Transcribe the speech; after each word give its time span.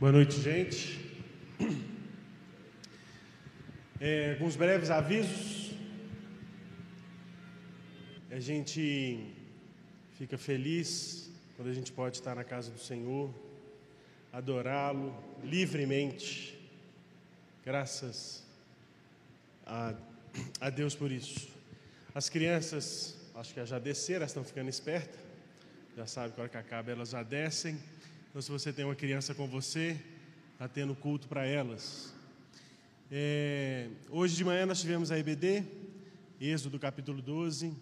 Boa 0.00 0.12
noite, 0.12 0.40
gente. 0.40 0.96
É, 4.00 4.34
alguns 4.34 4.54
breves 4.54 4.90
avisos. 4.90 5.72
A 8.30 8.38
gente 8.38 9.34
fica 10.16 10.38
feliz 10.38 11.28
quando 11.56 11.70
a 11.70 11.74
gente 11.74 11.90
pode 11.90 12.14
estar 12.14 12.36
na 12.36 12.44
casa 12.44 12.70
do 12.70 12.78
Senhor, 12.78 13.34
adorá-lo 14.32 15.12
livremente. 15.42 16.56
Graças 17.64 18.44
a, 19.66 19.96
a 20.60 20.70
Deus 20.70 20.94
por 20.94 21.10
isso. 21.10 21.48
As 22.14 22.28
crianças, 22.28 23.18
acho 23.34 23.52
que 23.52 23.66
já 23.66 23.80
desceram, 23.80 24.18
elas 24.18 24.30
estão 24.30 24.44
ficando 24.44 24.70
espertas. 24.70 25.18
Já 25.96 26.06
sabe 26.06 26.34
que 26.34 26.40
a 26.40 26.42
hora 26.44 26.50
que 26.52 26.56
acaba 26.56 26.88
elas 26.92 27.08
já 27.08 27.24
descem. 27.24 27.76
Então, 28.30 28.42
se 28.42 28.50
você 28.50 28.70
tem 28.70 28.84
uma 28.84 28.94
criança 28.94 29.34
com 29.34 29.48
você, 29.48 29.98
está 30.52 30.68
tendo 30.68 30.94
culto 30.94 31.26
para 31.26 31.46
elas. 31.46 32.12
É, 33.10 33.88
hoje 34.10 34.36
de 34.36 34.44
manhã 34.44 34.66
nós 34.66 34.82
tivemos 34.82 35.10
a 35.10 35.18
EBD, 35.18 35.64
Êxodo 36.38 36.78
capítulo 36.78 37.22
12. 37.22 37.74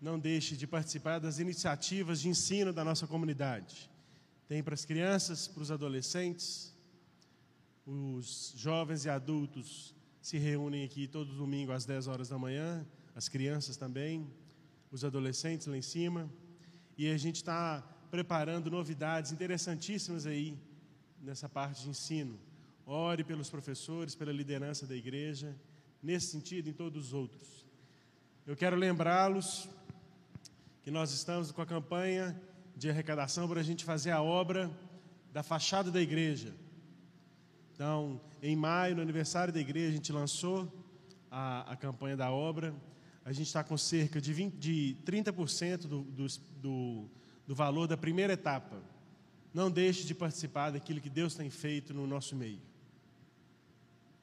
Não 0.00 0.18
deixe 0.18 0.54
de 0.54 0.66
participar 0.66 1.18
das 1.18 1.38
iniciativas 1.38 2.20
de 2.20 2.28
ensino 2.28 2.74
da 2.74 2.84
nossa 2.84 3.06
comunidade. 3.06 3.90
Tem 4.46 4.62
para 4.62 4.74
as 4.74 4.84
crianças, 4.84 5.48
para 5.48 5.62
os 5.62 5.70
adolescentes, 5.70 6.74
os 7.86 8.52
jovens 8.56 9.06
e 9.06 9.08
adultos 9.08 9.94
se 10.20 10.36
reúnem 10.36 10.84
aqui 10.84 11.08
todo 11.08 11.32
domingo 11.32 11.72
às 11.72 11.86
10 11.86 12.06
horas 12.06 12.28
da 12.28 12.36
manhã, 12.36 12.86
as 13.16 13.30
crianças 13.30 13.78
também, 13.78 14.30
os 14.92 15.06
adolescentes 15.06 15.66
lá 15.66 15.76
em 15.76 15.82
cima. 15.82 16.30
E 16.98 17.10
a 17.10 17.16
gente 17.16 17.36
está 17.36 17.82
preparando 18.10 18.70
novidades 18.70 19.30
interessantíssimas 19.30 20.26
aí 20.26 20.58
nessa 21.22 21.48
parte 21.48 21.82
de 21.82 21.90
ensino. 21.90 22.38
Ore 22.84 23.22
pelos 23.22 23.48
professores, 23.48 24.14
pela 24.14 24.32
liderança 24.32 24.86
da 24.86 24.96
igreja, 24.96 25.54
nesse 26.02 26.28
sentido 26.28 26.66
e 26.66 26.70
em 26.70 26.74
todos 26.74 27.06
os 27.06 27.12
outros. 27.12 27.64
Eu 28.46 28.56
quero 28.56 28.74
lembrá-los 28.76 29.68
que 30.82 30.90
nós 30.90 31.12
estamos 31.12 31.52
com 31.52 31.62
a 31.62 31.66
campanha 31.66 32.40
de 32.74 32.90
arrecadação 32.90 33.48
para 33.48 33.60
a 33.60 33.62
gente 33.62 33.84
fazer 33.84 34.10
a 34.10 34.22
obra 34.22 34.70
da 35.32 35.42
fachada 35.42 35.90
da 35.90 36.00
igreja. 36.00 36.52
Então, 37.74 38.20
em 38.42 38.56
maio, 38.56 38.96
no 38.96 39.02
aniversário 39.02 39.52
da 39.52 39.60
igreja, 39.60 39.90
a 39.90 39.92
gente 39.92 40.12
lançou 40.12 40.70
a, 41.30 41.72
a 41.72 41.76
campanha 41.76 42.16
da 42.16 42.30
obra. 42.30 42.74
A 43.24 43.32
gente 43.32 43.46
está 43.46 43.62
com 43.62 43.76
cerca 43.76 44.20
de, 44.20 44.32
20, 44.32 44.54
de 44.56 44.96
30% 45.04 45.82
do, 45.82 46.02
do, 46.02 46.26
do, 46.60 47.10
do 47.50 47.54
valor 47.56 47.88
da 47.88 47.96
primeira 47.96 48.34
etapa. 48.34 48.80
Não 49.52 49.68
deixe 49.68 50.04
de 50.04 50.14
participar 50.14 50.70
daquilo 50.70 51.00
que 51.00 51.10
Deus 51.10 51.34
tem 51.34 51.50
feito 51.50 51.92
no 51.92 52.06
nosso 52.06 52.36
meio. 52.36 52.60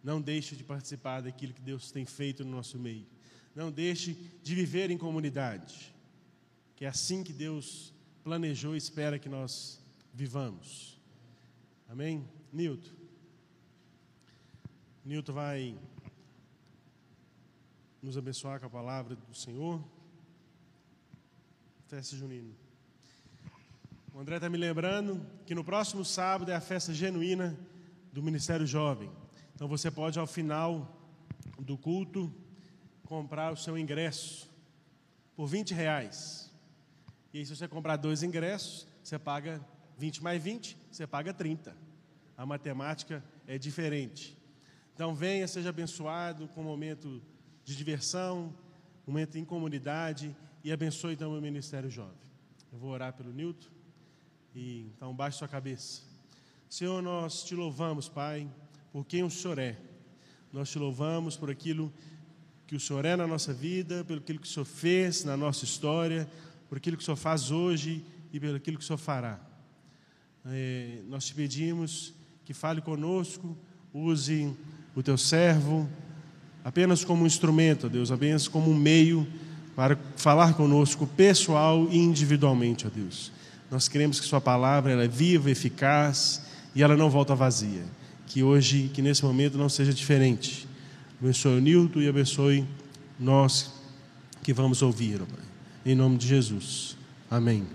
Não 0.02 0.22
deixe 0.22 0.56
de 0.56 0.64
participar 0.64 1.20
daquilo 1.20 1.54
que 1.54 1.62
Deus 1.62 1.92
tem 1.92 2.06
feito 2.06 2.46
no 2.46 2.52
nosso 2.52 2.80
meio. 2.80 3.06
Não 3.54 3.70
deixe 3.70 4.14
de 4.42 4.56
viver 4.56 4.92
em 4.92 4.98
comunidade, 4.98 5.94
que 6.74 6.86
é 6.86 6.88
assim 6.88 7.22
que 7.22 7.34
Deus 7.34 7.94
planejou 8.24 8.76
e 8.76 8.78
espera 8.78 9.20
que 9.20 9.28
nós 9.28 9.78
vivamos. 10.14 10.98
Amém? 11.90 12.26
Nilton. 12.54 12.96
Nilton 15.04 15.34
vai 15.34 15.78
nos 18.02 18.18
abençoar 18.18 18.62
com 18.62 18.68
a 18.68 18.70
palavra 18.70 19.18
do 19.18 19.36
Senhor. 19.36 19.84
Festa 21.88 22.16
junina. 22.16 22.67
O 24.18 24.20
André 24.20 24.38
está 24.38 24.50
me 24.50 24.58
lembrando 24.58 25.24
que 25.46 25.54
no 25.54 25.64
próximo 25.64 26.04
sábado 26.04 26.50
é 26.50 26.56
a 26.56 26.60
festa 26.60 26.92
genuína 26.92 27.56
do 28.12 28.24
Ministério 28.24 28.66
Jovem. 28.66 29.12
Então 29.54 29.68
você 29.68 29.92
pode, 29.92 30.18
ao 30.18 30.26
final 30.26 31.00
do 31.60 31.78
culto, 31.78 32.34
comprar 33.04 33.54
o 33.54 33.56
seu 33.56 33.78
ingresso 33.78 34.50
por 35.36 35.46
20 35.46 35.72
reais. 35.76 36.52
E 37.32 37.38
aí, 37.38 37.46
se 37.46 37.56
você 37.56 37.68
comprar 37.68 37.96
dois 37.96 38.24
ingressos, 38.24 38.88
você 39.04 39.20
paga 39.20 39.64
20 40.00 40.24
mais 40.24 40.42
20, 40.42 40.76
você 40.90 41.06
paga 41.06 41.32
30. 41.32 41.78
A 42.36 42.44
matemática 42.44 43.24
é 43.46 43.60
diferente. 43.60 44.36
Então 44.96 45.14
venha, 45.14 45.48
seja 45.48 45.70
abençoado 45.70 46.48
com 46.48 46.62
um 46.62 46.64
momento 46.64 47.22
de 47.64 47.78
diversão, 47.78 48.52
um 49.08 49.12
momento 49.12 49.38
em 49.38 49.46
comunidade 49.46 50.36
e 50.64 50.72
abençoe 50.72 51.14
então 51.14 51.38
o 51.38 51.40
Ministério 51.40 51.92
Jovem. 51.92 52.18
Eu 52.74 52.80
vou 52.80 52.90
orar 52.90 53.14
pelo 53.14 53.32
Nilton 53.32 53.77
e 54.58 54.92
então 54.96 55.14
baixe 55.14 55.38
sua 55.38 55.48
cabeça. 55.48 56.02
Senhor, 56.68 57.00
nós 57.02 57.44
te 57.44 57.54
louvamos, 57.54 58.10
Pai 58.10 58.48
por 58.92 59.06
quem 59.06 59.22
o 59.22 59.30
Senhor 59.30 59.60
é. 59.60 59.78
Nós 60.52 60.72
te 60.72 60.80
louvamos 60.80 61.38
por 61.38 61.52
aquilo 61.52 61.94
que 62.66 62.76
o 62.76 62.80
Senhor 62.80 63.06
é 63.06 63.16
na 63.16 63.28
nossa 63.28 63.54
vida, 63.54 64.04
pelo 64.04 64.20
aquilo 64.20 64.40
que 64.40 64.48
o 64.48 64.50
Senhor 64.50 64.66
fez 64.66 65.24
na 65.24 65.38
nossa 65.38 65.64
história, 65.64 66.28
por 66.68 66.80
aquilo 66.80 66.98
que 66.98 67.04
o 67.04 67.06
Senhor 67.06 67.16
faz 67.16 67.52
hoje 67.52 68.04
e 68.34 68.40
pelo 68.40 68.56
aquilo 68.56 68.80
que 68.80 68.84
o 68.84 68.88
Senhor 68.88 68.98
fará. 68.98 69.40
É, 70.48 71.02
nós 71.08 71.26
te 71.26 71.36
pedimos 71.36 72.12
que 72.44 72.56
fale 72.56 72.82
conosco, 72.82 73.56
use 73.94 74.52
o 74.96 75.04
teu 75.04 75.18
servo 75.18 75.88
apenas 76.64 77.06
como 77.06 77.24
um 77.24 77.28
instrumento, 77.28 77.88
Deus, 77.88 78.10
apenas 78.10 78.48
como 78.48 78.72
um 78.72 78.76
meio 78.76 79.28
para 79.76 79.96
falar 80.16 80.56
conosco 80.56 81.06
pessoal 81.06 81.88
e 81.92 81.98
individualmente, 82.00 82.88
ó 82.88 82.90
Deus. 82.90 83.37
Nós 83.70 83.88
queremos 83.88 84.20
que 84.20 84.26
Sua 84.26 84.42
palavra 84.42 84.92
ela 84.92 85.04
é 85.04 85.08
viva, 85.08 85.52
eficaz 85.52 86.42
e 86.76 86.84
ela 86.84 86.96
não 86.96 87.10
volta 87.10 87.36
vazia 87.36 87.84
que 88.28 88.44
hoje, 88.44 88.92
que 88.94 89.02
nesse 89.02 89.24
momento 89.24 89.58
não 89.58 89.70
seja 89.70 89.94
diferente. 89.94 90.68
Abençoe 91.20 91.58
o 91.58 91.62
Nilton 91.62 92.02
e 92.02 92.10
abençoe 92.10 92.68
nós 93.20 93.74
que 94.44 94.54
vamos 94.54 94.82
ouvir. 94.82 95.22
Em 95.86 95.96
nome 95.96 96.18
de 96.18 96.28
Jesus. 96.28 96.96
Amém. 97.32 97.66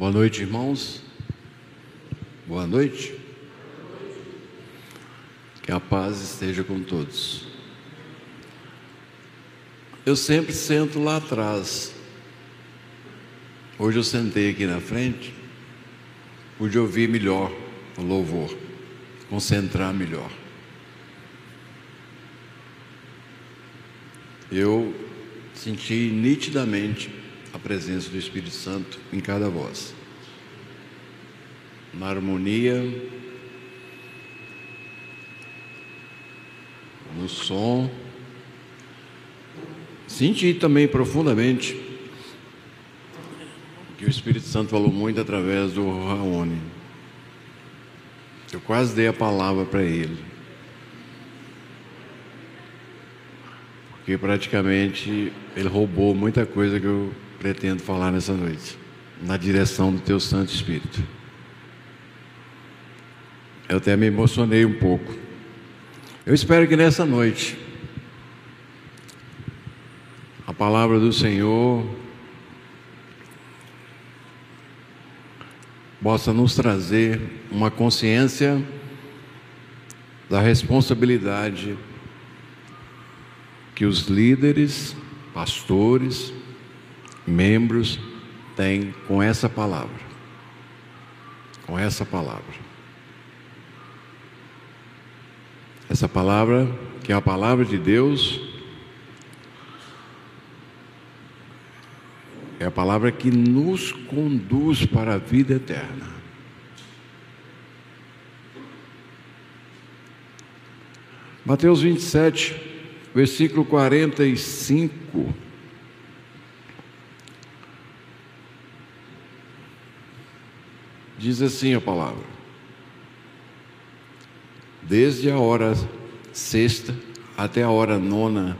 Boa 0.00 0.10
noite, 0.10 0.40
irmãos. 0.40 1.02
Boa 2.46 2.66
noite. 2.66 3.14
Que 5.62 5.70
a 5.70 5.78
paz 5.78 6.22
esteja 6.22 6.64
com 6.64 6.82
todos. 6.82 7.46
Eu 10.06 10.16
sempre 10.16 10.54
sento 10.54 10.98
lá 10.98 11.18
atrás. 11.18 11.94
Hoje 13.78 13.98
eu 13.98 14.02
sentei 14.02 14.48
aqui 14.48 14.64
na 14.64 14.80
frente, 14.80 15.34
pude 16.56 16.78
ouvir 16.78 17.06
melhor 17.06 17.54
o 17.98 18.02
louvor, 18.02 18.56
concentrar 19.28 19.92
melhor. 19.92 20.30
Eu 24.50 24.94
senti 25.52 26.08
nitidamente 26.08 27.20
a 27.52 27.58
presença 27.58 28.10
do 28.10 28.16
Espírito 28.16 28.54
Santo 28.54 28.98
em 29.12 29.20
cada 29.20 29.48
voz 29.48 29.94
na 31.92 32.08
harmonia, 32.08 32.82
no 37.16 37.28
som. 37.28 37.90
Senti 40.06 40.54
também 40.54 40.88
profundamente 40.88 41.78
que 43.96 44.04
o 44.04 44.08
Espírito 44.08 44.46
Santo 44.46 44.70
falou 44.70 44.90
muito 44.90 45.20
através 45.20 45.72
do 45.72 45.84
Raoni. 46.04 46.60
Eu 48.52 48.60
quase 48.60 48.94
dei 48.94 49.06
a 49.06 49.12
palavra 49.12 49.64
para 49.64 49.82
ele. 49.82 50.18
Porque 53.92 54.18
praticamente 54.18 55.32
ele 55.54 55.68
roubou 55.68 56.14
muita 56.14 56.44
coisa 56.44 56.80
que 56.80 56.86
eu 56.86 57.12
pretendo 57.40 57.82
falar 57.82 58.12
nessa 58.12 58.34
noite, 58.34 58.78
na 59.22 59.38
direção 59.38 59.90
do 59.90 59.98
teu 59.98 60.20
Santo 60.20 60.52
Espírito. 60.52 61.02
Eu 63.66 63.78
até 63.78 63.96
me 63.96 64.06
emocionei 64.06 64.62
um 64.66 64.78
pouco. 64.78 65.14
Eu 66.26 66.34
espero 66.34 66.68
que 66.68 66.76
nessa 66.76 67.06
noite 67.06 67.58
a 70.46 70.52
palavra 70.52 71.00
do 71.00 71.14
Senhor 71.14 71.88
possa 76.02 76.34
nos 76.34 76.54
trazer 76.54 77.22
uma 77.50 77.70
consciência 77.70 78.62
da 80.28 80.42
responsabilidade 80.42 81.74
que 83.74 83.86
os 83.86 84.08
líderes, 84.08 84.94
pastores, 85.32 86.34
membros 87.30 87.98
têm 88.56 88.92
com 89.06 89.22
essa 89.22 89.48
palavra. 89.48 90.10
com 91.66 91.78
essa 91.78 92.04
palavra. 92.04 92.60
Essa 95.88 96.08
palavra, 96.08 96.68
que 97.04 97.12
é 97.12 97.14
a 97.14 97.20
palavra 97.20 97.64
de 97.64 97.78
Deus, 97.78 98.40
é 102.58 102.64
a 102.64 102.70
palavra 102.70 103.12
que 103.12 103.30
nos 103.30 103.92
conduz 103.92 104.84
para 104.84 105.14
a 105.14 105.18
vida 105.18 105.54
eterna. 105.54 106.08
Mateus 111.44 111.82
27, 111.82 112.54
versículo 113.14 113.64
45. 113.64 115.49
Diz 121.20 121.42
assim 121.42 121.74
a 121.74 121.80
palavra: 121.82 122.24
Desde 124.80 125.30
a 125.30 125.36
hora 125.36 125.74
sexta 126.32 126.96
até 127.36 127.62
a 127.62 127.68
hora 127.68 127.98
nona, 127.98 128.56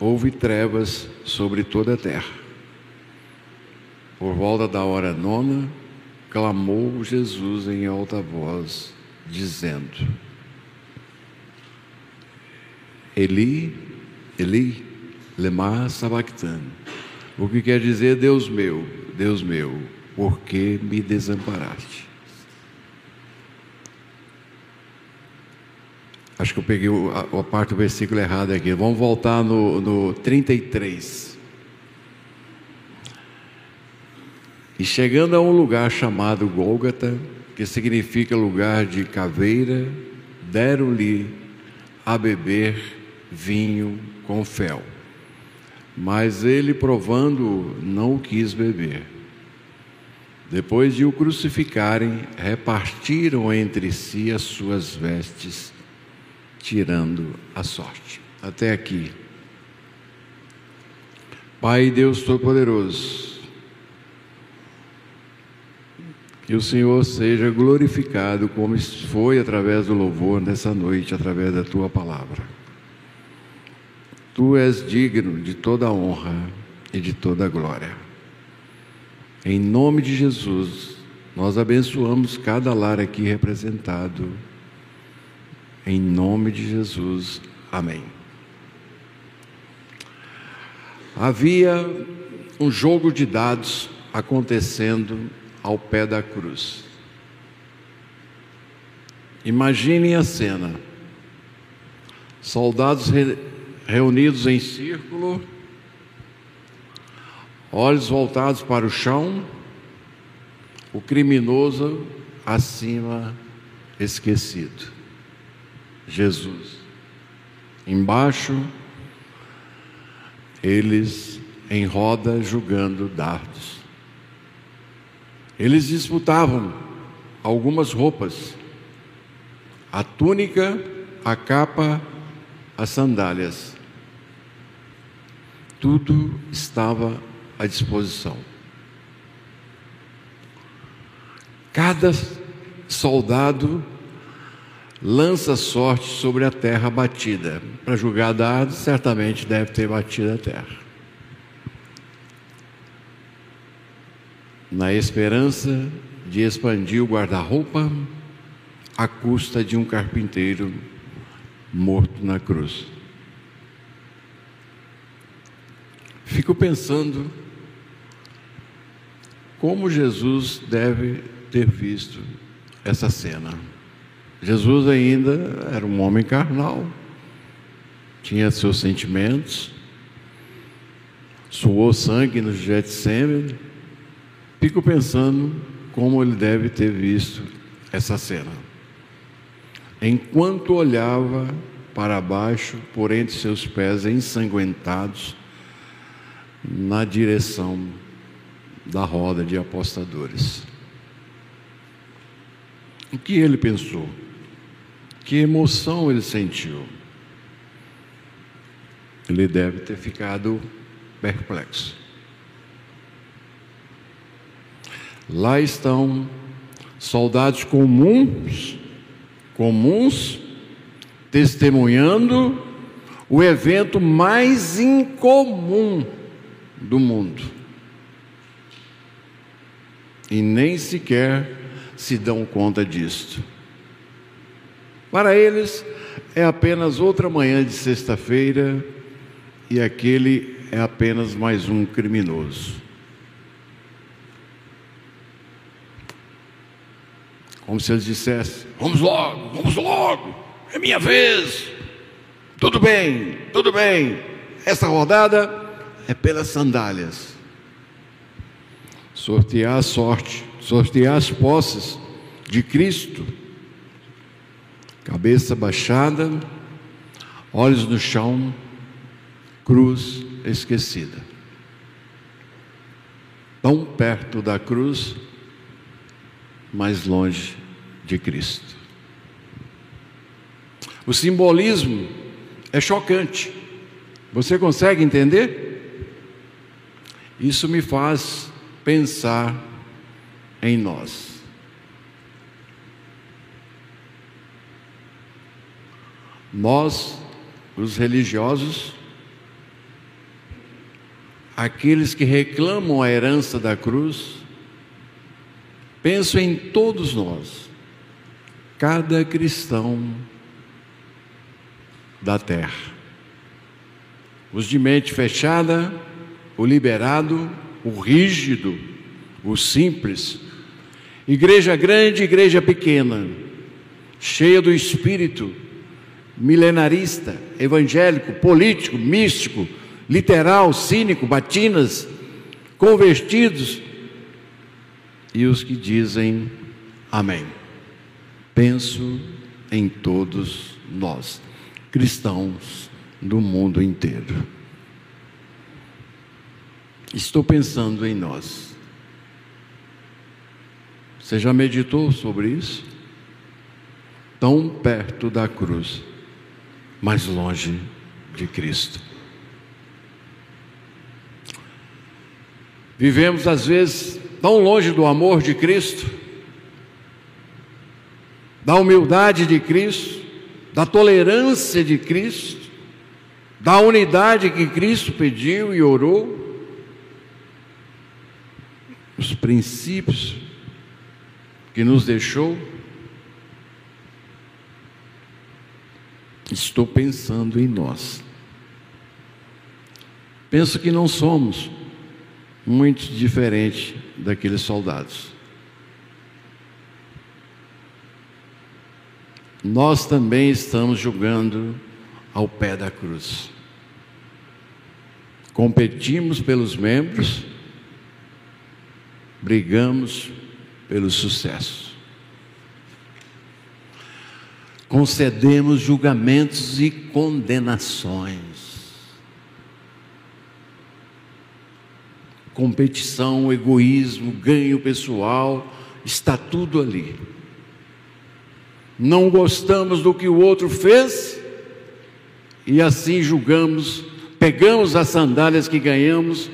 houve 0.00 0.30
trevas 0.30 1.06
sobre 1.22 1.62
toda 1.62 1.92
a 1.92 1.96
terra. 1.98 2.32
Por 4.18 4.34
volta 4.34 4.66
da 4.66 4.82
hora 4.84 5.12
nona, 5.12 5.68
clamou 6.30 7.04
Jesus 7.04 7.68
em 7.68 7.84
alta 7.84 8.22
voz, 8.22 8.94
dizendo: 9.26 9.98
Eli, 13.14 13.76
Eli, 14.38 14.82
lema 15.36 15.90
sabachthani. 15.90 16.72
O 17.36 17.46
que 17.46 17.60
quer 17.60 17.80
dizer, 17.80 18.16
Deus 18.16 18.48
meu, 18.48 18.82
Deus 19.14 19.42
meu, 19.42 19.78
por 20.16 20.40
que 20.40 20.80
me 20.82 21.02
desamparaste? 21.02 22.06
Acho 26.38 26.54
que 26.54 26.60
eu 26.60 26.64
peguei 26.64 26.88
a, 26.88 27.40
a 27.40 27.44
parte 27.44 27.70
do 27.70 27.76
versículo 27.76 28.20
errado 28.20 28.52
aqui. 28.52 28.72
Vamos 28.72 28.98
voltar 28.98 29.44
no, 29.44 29.80
no 29.80 30.14
33. 30.14 31.36
E 34.78 34.84
chegando 34.84 35.34
a 35.36 35.40
um 35.40 35.50
lugar 35.50 35.90
chamado 35.90 36.46
Gólgata, 36.46 37.18
que 37.54 37.64
significa 37.64 38.36
lugar 38.36 38.84
de 38.84 39.04
caveira, 39.04 39.88
deram-lhe 40.50 41.26
a 42.04 42.18
beber 42.18 42.76
vinho 43.32 43.98
com 44.26 44.44
fel. 44.44 44.82
Mas 45.96 46.44
ele, 46.44 46.74
provando, 46.74 47.74
não 47.82 48.18
quis 48.18 48.52
beber. 48.52 49.15
Depois 50.50 50.94
de 50.94 51.04
o 51.04 51.10
crucificarem, 51.10 52.20
repartiram 52.36 53.52
entre 53.52 53.90
si 53.90 54.30
as 54.30 54.42
suas 54.42 54.94
vestes 54.94 55.72
tirando 56.58 57.34
a 57.54 57.62
sorte. 57.62 58.20
Até 58.40 58.72
aqui. 58.72 59.10
Pai 61.60 61.90
Deus 61.90 62.22
Todo-Poderoso, 62.22 63.40
que 66.46 66.54
o 66.54 66.60
Senhor 66.60 67.04
seja 67.04 67.50
glorificado 67.50 68.48
como 68.48 68.78
foi 68.78 69.40
através 69.40 69.86
do 69.86 69.94
louvor 69.94 70.40
nessa 70.40 70.72
noite, 70.72 71.12
através 71.12 71.52
da 71.52 71.64
tua 71.64 71.88
palavra. 71.88 72.44
Tu 74.32 74.56
és 74.56 74.86
digno 74.86 75.40
de 75.40 75.54
toda 75.54 75.90
honra 75.90 76.34
e 76.92 77.00
de 77.00 77.12
toda 77.12 77.48
glória. 77.48 78.05
Em 79.48 79.60
nome 79.60 80.02
de 80.02 80.12
Jesus, 80.16 80.96
nós 81.36 81.56
abençoamos 81.56 82.36
cada 82.36 82.74
lar 82.74 82.98
aqui 82.98 83.22
representado 83.22 84.28
em 85.86 86.00
nome 86.00 86.50
de 86.50 86.68
Jesus. 86.68 87.40
Amém. 87.70 88.02
Havia 91.14 91.88
um 92.58 92.72
jogo 92.72 93.12
de 93.12 93.24
dados 93.24 93.88
acontecendo 94.12 95.30
ao 95.62 95.78
pé 95.78 96.04
da 96.04 96.20
cruz. 96.24 96.82
Imaginem 99.44 100.16
a 100.16 100.24
cena: 100.24 100.74
soldados 102.42 103.10
re 103.10 103.38
reunidos 103.86 104.44
em 104.48 104.58
círculo, 104.58 105.40
olhos 107.76 108.08
voltados 108.08 108.62
para 108.62 108.86
o 108.86 108.90
chão, 108.90 109.44
o 110.94 111.00
criminoso 111.00 112.06
acima 112.44 113.34
esquecido. 114.00 114.90
Jesus. 116.08 116.78
Embaixo, 117.86 118.58
eles 120.62 121.38
em 121.68 121.84
roda 121.84 122.42
julgando 122.42 123.08
dardos. 123.08 123.76
Eles 125.58 125.88
disputavam 125.88 126.72
algumas 127.42 127.92
roupas, 127.92 128.54
a 129.92 130.02
túnica, 130.02 130.82
a 131.22 131.36
capa, 131.36 132.00
as 132.76 132.88
sandálias. 132.88 133.76
Tudo 135.78 136.40
estava 136.50 137.20
à 137.58 137.66
disposição. 137.66 138.36
Cada 141.72 142.12
soldado 142.88 143.84
lança 145.02 145.56
sorte 145.56 146.08
sobre 146.08 146.44
a 146.44 146.50
terra 146.50 146.88
batida. 146.88 147.60
Para 147.84 147.96
julgar 147.96 148.32
dados, 148.32 148.76
certamente 148.76 149.46
deve 149.46 149.72
ter 149.72 149.86
batido 149.86 150.32
a 150.32 150.38
terra. 150.38 150.86
Na 154.70 154.92
esperança 154.92 155.88
de 156.26 156.40
expandir 156.40 157.02
o 157.02 157.06
guarda-roupa 157.06 157.90
à 158.96 159.06
custa 159.06 159.62
de 159.62 159.76
um 159.76 159.84
carpinteiro 159.84 160.72
morto 161.72 162.24
na 162.24 162.40
cruz. 162.40 162.86
Fico 166.24 166.54
pensando 166.54 167.30
como 169.58 169.90
Jesus 169.90 170.60
deve 170.68 171.22
ter 171.50 171.66
visto 171.66 172.20
essa 172.84 173.10
cena. 173.10 173.54
Jesus 174.42 174.86
ainda 174.88 175.68
era 175.72 175.84
um 175.84 176.00
homem 176.00 176.22
carnal, 176.22 176.86
tinha 178.22 178.50
seus 178.50 178.78
sentimentos, 178.78 179.72
suou 181.48 181.92
sangue 181.92 182.40
no 182.40 182.52
Getsemane. 182.52 183.54
Fico 184.60 184.82
pensando 184.82 185.54
como 185.92 186.22
ele 186.22 186.34
deve 186.34 186.68
ter 186.68 186.90
visto 186.90 187.42
essa 187.92 188.18
cena. 188.18 188.50
Enquanto 190.00 190.74
olhava 190.74 191.48
para 191.94 192.20
baixo, 192.20 192.76
por 192.92 193.10
entre 193.10 193.34
seus 193.34 193.66
pés 193.66 194.04
ensanguentados, 194.04 195.34
na 196.62 197.04
direção 197.04 197.88
da 198.86 199.04
roda 199.04 199.44
de 199.44 199.56
apostadores. 199.56 200.62
O 203.12 203.18
que 203.18 203.38
ele 203.38 203.56
pensou? 203.56 204.08
Que 205.24 205.36
emoção 205.36 206.10
ele 206.10 206.22
sentiu? 206.22 206.84
Ele 209.28 209.48
deve 209.48 209.80
ter 209.80 209.96
ficado 209.96 210.60
perplexo. 211.20 211.96
Lá 215.28 215.60
estão 215.60 216.28
soldados 216.98 217.64
comuns, 217.64 218.78
comuns, 219.56 220.40
testemunhando 221.30 222.62
o 223.28 223.42
evento 223.42 224.00
mais 224.00 224.78
incomum 224.78 226.06
do 226.80 227.00
mundo. 227.00 227.55
E 230.30 230.42
nem 230.42 230.76
sequer 230.76 231.50
se 231.96 232.18
dão 232.18 232.44
conta 232.44 232.84
disto. 232.84 233.42
Para 235.10 235.34
eles, 235.36 235.84
é 236.34 236.44
apenas 236.44 236.98
outra 236.98 237.30
manhã 237.30 237.64
de 237.64 237.72
sexta-feira 237.72 238.84
e 239.70 239.80
aquele 239.80 240.56
é 240.70 240.80
apenas 240.80 241.34
mais 241.34 241.68
um 241.68 241.86
criminoso. 241.86 242.74
Como 247.64 247.80
se 247.80 247.92
eles 247.92 248.04
dissessem: 248.04 248.66
Vamos 248.78 249.00
logo, 249.00 249.56
vamos 249.56 249.74
logo, 249.76 250.34
é 250.72 250.78
minha 250.78 250.98
vez. 250.98 251.70
Tudo 252.58 252.80
bem, 252.80 253.38
tudo 253.52 253.72
bem. 253.72 254.18
Essa 254.64 254.86
rodada 254.86 255.66
é 256.08 256.14
pelas 256.14 256.48
sandálias. 256.48 257.35
Sortear 259.16 259.78
a 259.78 259.82
sorte, 259.82 260.44
sortear 260.60 261.16
as 261.16 261.30
posses 261.30 261.98
de 262.46 262.62
Cristo, 262.62 263.26
cabeça 265.02 265.56
baixada, 265.56 266.30
olhos 267.50 267.86
no 267.86 267.98
chão, 267.98 268.54
cruz 269.64 270.22
esquecida. 270.44 271.16
Tão 273.62 273.86
perto 273.86 274.42
da 274.42 274.58
cruz, 274.58 275.16
mais 276.72 277.06
longe 277.06 277.56
de 278.04 278.18
Cristo. 278.18 278.76
O 281.06 281.14
simbolismo 281.14 282.06
é 282.70 282.82
chocante. 282.82 283.50
Você 284.30 284.58
consegue 284.58 285.02
entender? 285.02 286.12
Isso 287.40 287.66
me 287.66 287.80
faz 287.80 288.52
pensar 288.86 289.52
em 290.62 290.78
nós. 290.78 291.42
Nós, 296.54 297.20
os 297.76 297.96
religiosos, 297.96 298.92
aqueles 301.56 302.14
que 302.14 302.22
reclamam 302.22 303.02
a 303.02 303.10
herança 303.10 303.58
da 303.58 303.76
cruz, 303.76 304.36
penso 306.00 306.38
em 306.38 306.54
todos 306.54 307.12
nós, 307.12 307.68
cada 308.78 309.24
cristão 309.24 310.14
da 312.22 312.38
terra. 312.38 312.94
Os 314.52 314.64
de 314.64 314.78
mente 314.78 315.12
fechada, 315.12 315.92
o 316.56 316.64
liberado, 316.64 317.50
o 317.86 318.00
rígido, 318.00 318.76
o 319.44 319.56
simples. 319.56 320.40
Igreja 321.26 321.76
grande, 321.76 322.24
igreja 322.24 322.60
pequena, 322.60 323.28
cheia 324.18 324.60
do 324.60 324.72
espírito 324.72 325.52
milenarista, 326.36 327.40
evangélico, 327.60 328.32
político, 328.34 328.98
místico, 328.98 329.68
literal, 330.10 330.72
cínico, 330.72 331.26
batinas, 331.26 332.08
convertidos 332.76 333.80
e 335.32 335.46
os 335.46 335.62
que 335.62 335.76
dizem 335.76 336.50
amém. 337.10 337.46
Penso 338.52 339.20
em 339.70 339.88
todos 339.88 340.76
nós, 340.90 341.40
cristãos 341.92 342.90
do 343.22 343.40
mundo 343.40 343.80
inteiro. 343.80 344.55
Estou 347.14 347.42
pensando 347.42 348.06
em 348.06 348.14
nós. 348.14 348.74
Você 351.20 351.38
já 351.38 351.52
meditou 351.52 352.12
sobre 352.12 352.48
isso? 352.48 352.84
Tão 354.38 354.68
perto 354.68 355.28
da 355.28 355.48
cruz, 355.48 356.02
mas 357.00 357.26
longe 357.26 357.80
de 358.34 358.46
Cristo. 358.46 359.00
Vivemos 362.98 363.46
às 363.46 363.66
vezes 363.66 364.20
tão 364.40 364.58
longe 364.58 364.92
do 364.92 365.04
amor 365.04 365.42
de 365.42 365.54
Cristo, 365.54 366.08
da 368.64 368.76
humildade 368.76 369.46
de 369.46 369.60
Cristo, 369.60 370.24
da 370.72 370.86
tolerância 370.86 371.82
de 371.82 371.98
Cristo, 371.98 372.70
da 373.58 373.80
unidade 373.80 374.50
que 374.50 374.66
Cristo 374.66 375.12
pediu 375.12 375.74
e 375.74 375.82
orou, 375.82 376.36
os 379.18 379.34
princípios 379.46 380.34
que 381.72 381.84
nos 381.84 382.04
deixou. 382.04 382.58
Estou 386.50 386.84
pensando 386.84 387.60
em 387.60 387.68
nós. 387.68 388.24
Penso 390.50 390.80
que 390.80 390.90
não 390.90 391.06
somos 391.06 391.70
muito 392.66 393.04
diferentes 393.12 393.94
daqueles 394.16 394.62
soldados. 394.62 395.28
Nós 399.62 400.06
também 400.06 400.50
estamos 400.50 400.98
julgando 400.98 401.80
ao 402.34 402.48
pé 402.48 402.76
da 402.76 402.90
cruz. 402.90 403.48
Competimos 405.52 406.40
pelos 406.40 406.76
membros, 406.76 407.46
brigamos 409.46 410.32
pelo 410.88 411.08
sucesso. 411.08 411.94
Concedemos 414.88 415.80
julgamentos 415.80 416.80
e 416.80 416.90
condenações. 416.90 418.40
Competição, 422.52 423.52
egoísmo, 423.52 424.32
ganho 424.32 424.80
pessoal, 424.80 425.72
está 426.04 426.36
tudo 426.36 426.80
ali. 426.80 427.14
Não 428.98 429.30
gostamos 429.30 430.02
do 430.02 430.12
que 430.12 430.26
o 430.26 430.40
outro 430.40 430.68
fez 430.68 431.40
e 432.66 432.82
assim 432.82 433.22
julgamos, 433.22 434.02
pegamos 434.40 434.96
as 434.96 435.06
sandálias 435.06 435.68
que 435.68 435.78
ganhamos 435.78 436.50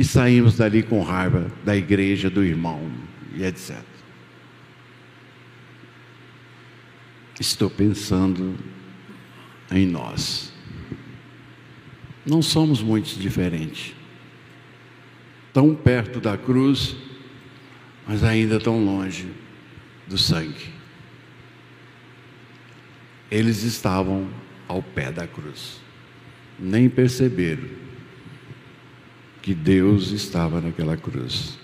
e 0.00 0.04
saímos 0.04 0.56
dali 0.56 0.82
com 0.82 1.02
raiva 1.02 1.52
da 1.62 1.76
igreja, 1.76 2.30
do 2.30 2.42
irmão 2.42 2.90
e 3.34 3.44
etc. 3.44 3.76
Estou 7.38 7.68
pensando 7.68 8.56
em 9.70 9.86
nós. 9.86 10.54
Não 12.24 12.40
somos 12.40 12.82
muito 12.82 13.20
diferentes. 13.20 13.94
Tão 15.52 15.74
perto 15.74 16.18
da 16.18 16.38
cruz, 16.38 16.96
mas 18.08 18.24
ainda 18.24 18.58
tão 18.58 18.82
longe 18.82 19.28
do 20.08 20.16
sangue. 20.16 20.72
Eles 23.30 23.64
estavam 23.64 24.30
ao 24.66 24.82
pé 24.82 25.12
da 25.12 25.26
cruz. 25.26 25.78
Nem 26.58 26.88
perceberam 26.88 27.89
que 29.42 29.54
Deus 29.54 30.10
estava 30.10 30.60
naquela 30.60 30.96
cruz. 30.96 31.58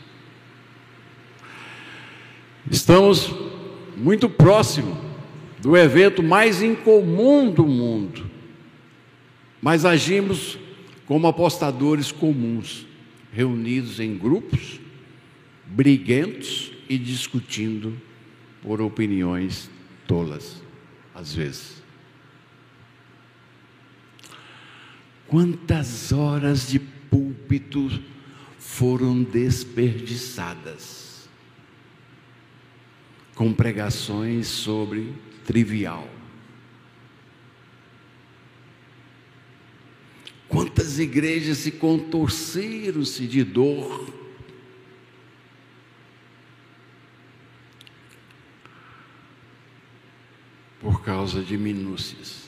Estamos 2.71 3.33
muito 3.97 4.29
próximo 4.29 4.97
do 5.61 5.77
evento 5.77 6.23
mais 6.23 6.63
incomum 6.63 7.51
do 7.51 7.67
mundo, 7.67 8.27
mas 9.61 9.85
agimos 9.85 10.59
como 11.07 11.27
apostadores 11.27 12.11
comuns, 12.11 12.87
reunidos 13.33 14.01
em 14.01 14.17
grupos, 14.17 14.81
briguentos 15.65 16.73
e 16.89 16.99
discutindo 16.99 18.01
por 18.63 18.81
opiniões 18.81 19.71
tolas, 20.07 20.63
às 21.15 21.33
vezes. 21.33 21.83
Quantas 25.29 26.13
horas 26.13 26.69
de 26.69 26.81
púlpito 27.11 27.89
foram 28.59 29.23
desperdiçadas 29.23 31.07
com 33.35 33.53
pregações 33.53 34.47
sobre 34.49 35.13
trivial. 35.45 36.09
Quantas 40.49 40.99
igrejas 40.99 41.59
se 41.59 41.71
contorceram-se 41.71 43.27
de 43.27 43.45
dor 43.45 44.13
por 50.81 51.03
causa 51.03 51.43
de 51.43 51.59
minúcias. 51.59 52.46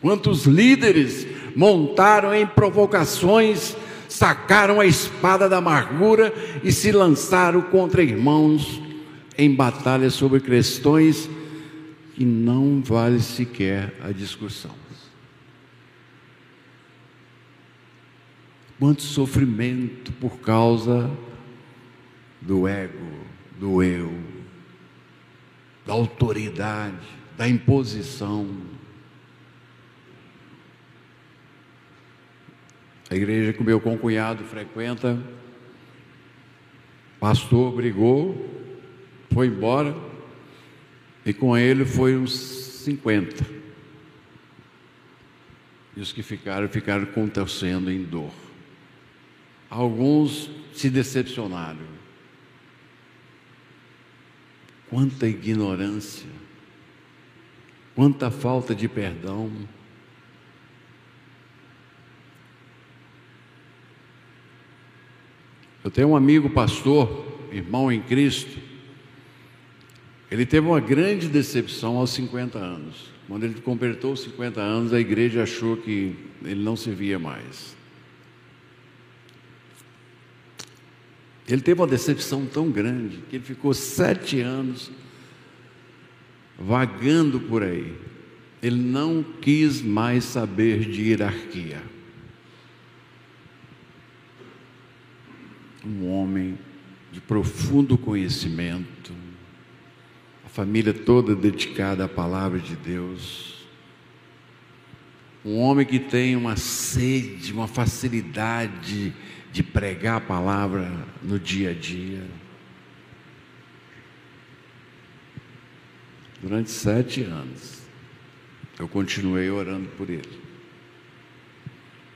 Quantos 0.00 0.46
líderes 0.46 1.26
montaram 1.54 2.34
em 2.34 2.46
provocações, 2.46 3.76
sacaram 4.08 4.80
a 4.80 4.86
espada 4.86 5.48
da 5.48 5.58
amargura 5.58 6.32
e 6.64 6.72
se 6.72 6.90
lançaram 6.90 7.62
contra 7.62 8.02
irmãos 8.02 8.80
em 9.36 9.54
batalhas 9.54 10.14
sobre 10.14 10.40
questões 10.40 11.28
que 12.14 12.24
não 12.24 12.82
vale 12.82 13.20
sequer 13.20 13.94
a 14.02 14.10
discussão. 14.10 14.74
Quanto 18.78 19.02
sofrimento 19.02 20.12
por 20.14 20.38
causa 20.40 21.10
do 22.40 22.66
ego, 22.66 23.10
do 23.58 23.82
eu, 23.82 24.12
da 25.86 25.92
autoridade, 25.92 26.96
da 27.36 27.46
imposição. 27.46 28.48
A 33.10 33.16
igreja 33.16 33.52
que 33.52 33.62
meu 33.64 33.80
concunhado 33.80 34.44
frequenta, 34.44 35.20
pastor 37.18 37.74
brigou 37.74 38.48
foi 39.32 39.48
embora 39.48 39.96
e 41.26 41.34
com 41.34 41.56
ele 41.58 41.84
foi 41.84 42.16
uns 42.16 42.30
50. 42.30 43.44
E 45.96 46.00
os 46.00 46.12
que 46.12 46.22
ficaram, 46.22 46.68
ficaram 46.68 47.04
contorcendo 47.06 47.90
em 47.90 48.04
dor. 48.04 48.30
Alguns 49.68 50.48
se 50.72 50.88
decepcionaram. 50.88 52.00
Quanta 54.88 55.26
ignorância, 55.26 56.28
quanta 57.94 58.30
falta 58.30 58.72
de 58.72 58.88
perdão. 58.88 59.50
Eu 65.82 65.90
tenho 65.90 66.08
um 66.08 66.16
amigo 66.16 66.50
pastor, 66.50 67.26
irmão 67.50 67.90
em 67.90 68.02
Cristo, 68.02 68.58
ele 70.30 70.46
teve 70.46 70.66
uma 70.66 70.80
grande 70.80 71.28
decepção 71.28 71.96
aos 71.96 72.10
50 72.10 72.58
anos. 72.58 73.10
Quando 73.26 73.44
ele 73.44 73.54
completou 73.60 74.12
os 74.12 74.20
50 74.20 74.60
anos, 74.60 74.92
a 74.92 75.00
igreja 75.00 75.42
achou 75.42 75.76
que 75.76 76.14
ele 76.44 76.62
não 76.62 76.76
servia 76.76 77.18
mais. 77.18 77.76
Ele 81.48 81.60
teve 81.62 81.80
uma 81.80 81.86
decepção 81.86 82.46
tão 82.46 82.70
grande 82.70 83.18
que 83.28 83.36
ele 83.36 83.44
ficou 83.44 83.74
sete 83.74 84.40
anos 84.40 84.90
vagando 86.56 87.40
por 87.40 87.62
aí. 87.62 87.96
Ele 88.62 88.80
não 88.80 89.24
quis 89.40 89.82
mais 89.82 90.24
saber 90.24 90.80
de 90.80 91.08
hierarquia. 91.08 91.82
Um 95.84 96.10
homem 96.10 96.58
de 97.10 97.20
profundo 97.20 97.96
conhecimento, 97.96 99.12
a 100.44 100.48
família 100.48 100.92
toda 100.92 101.34
dedicada 101.34 102.04
à 102.04 102.08
palavra 102.08 102.58
de 102.58 102.76
Deus. 102.76 103.66
Um 105.44 105.58
homem 105.58 105.86
que 105.86 105.98
tem 105.98 106.36
uma 106.36 106.56
sede, 106.56 107.52
uma 107.52 107.66
facilidade 107.66 109.14
de 109.52 109.62
pregar 109.62 110.18
a 110.18 110.20
palavra 110.20 110.90
no 111.22 111.38
dia 111.38 111.70
a 111.70 111.74
dia. 111.74 112.22
Durante 116.42 116.70
sete 116.70 117.22
anos, 117.22 117.82
eu 118.78 118.88
continuei 118.88 119.50
orando 119.50 119.88
por 119.96 120.08
ele. 120.08 120.49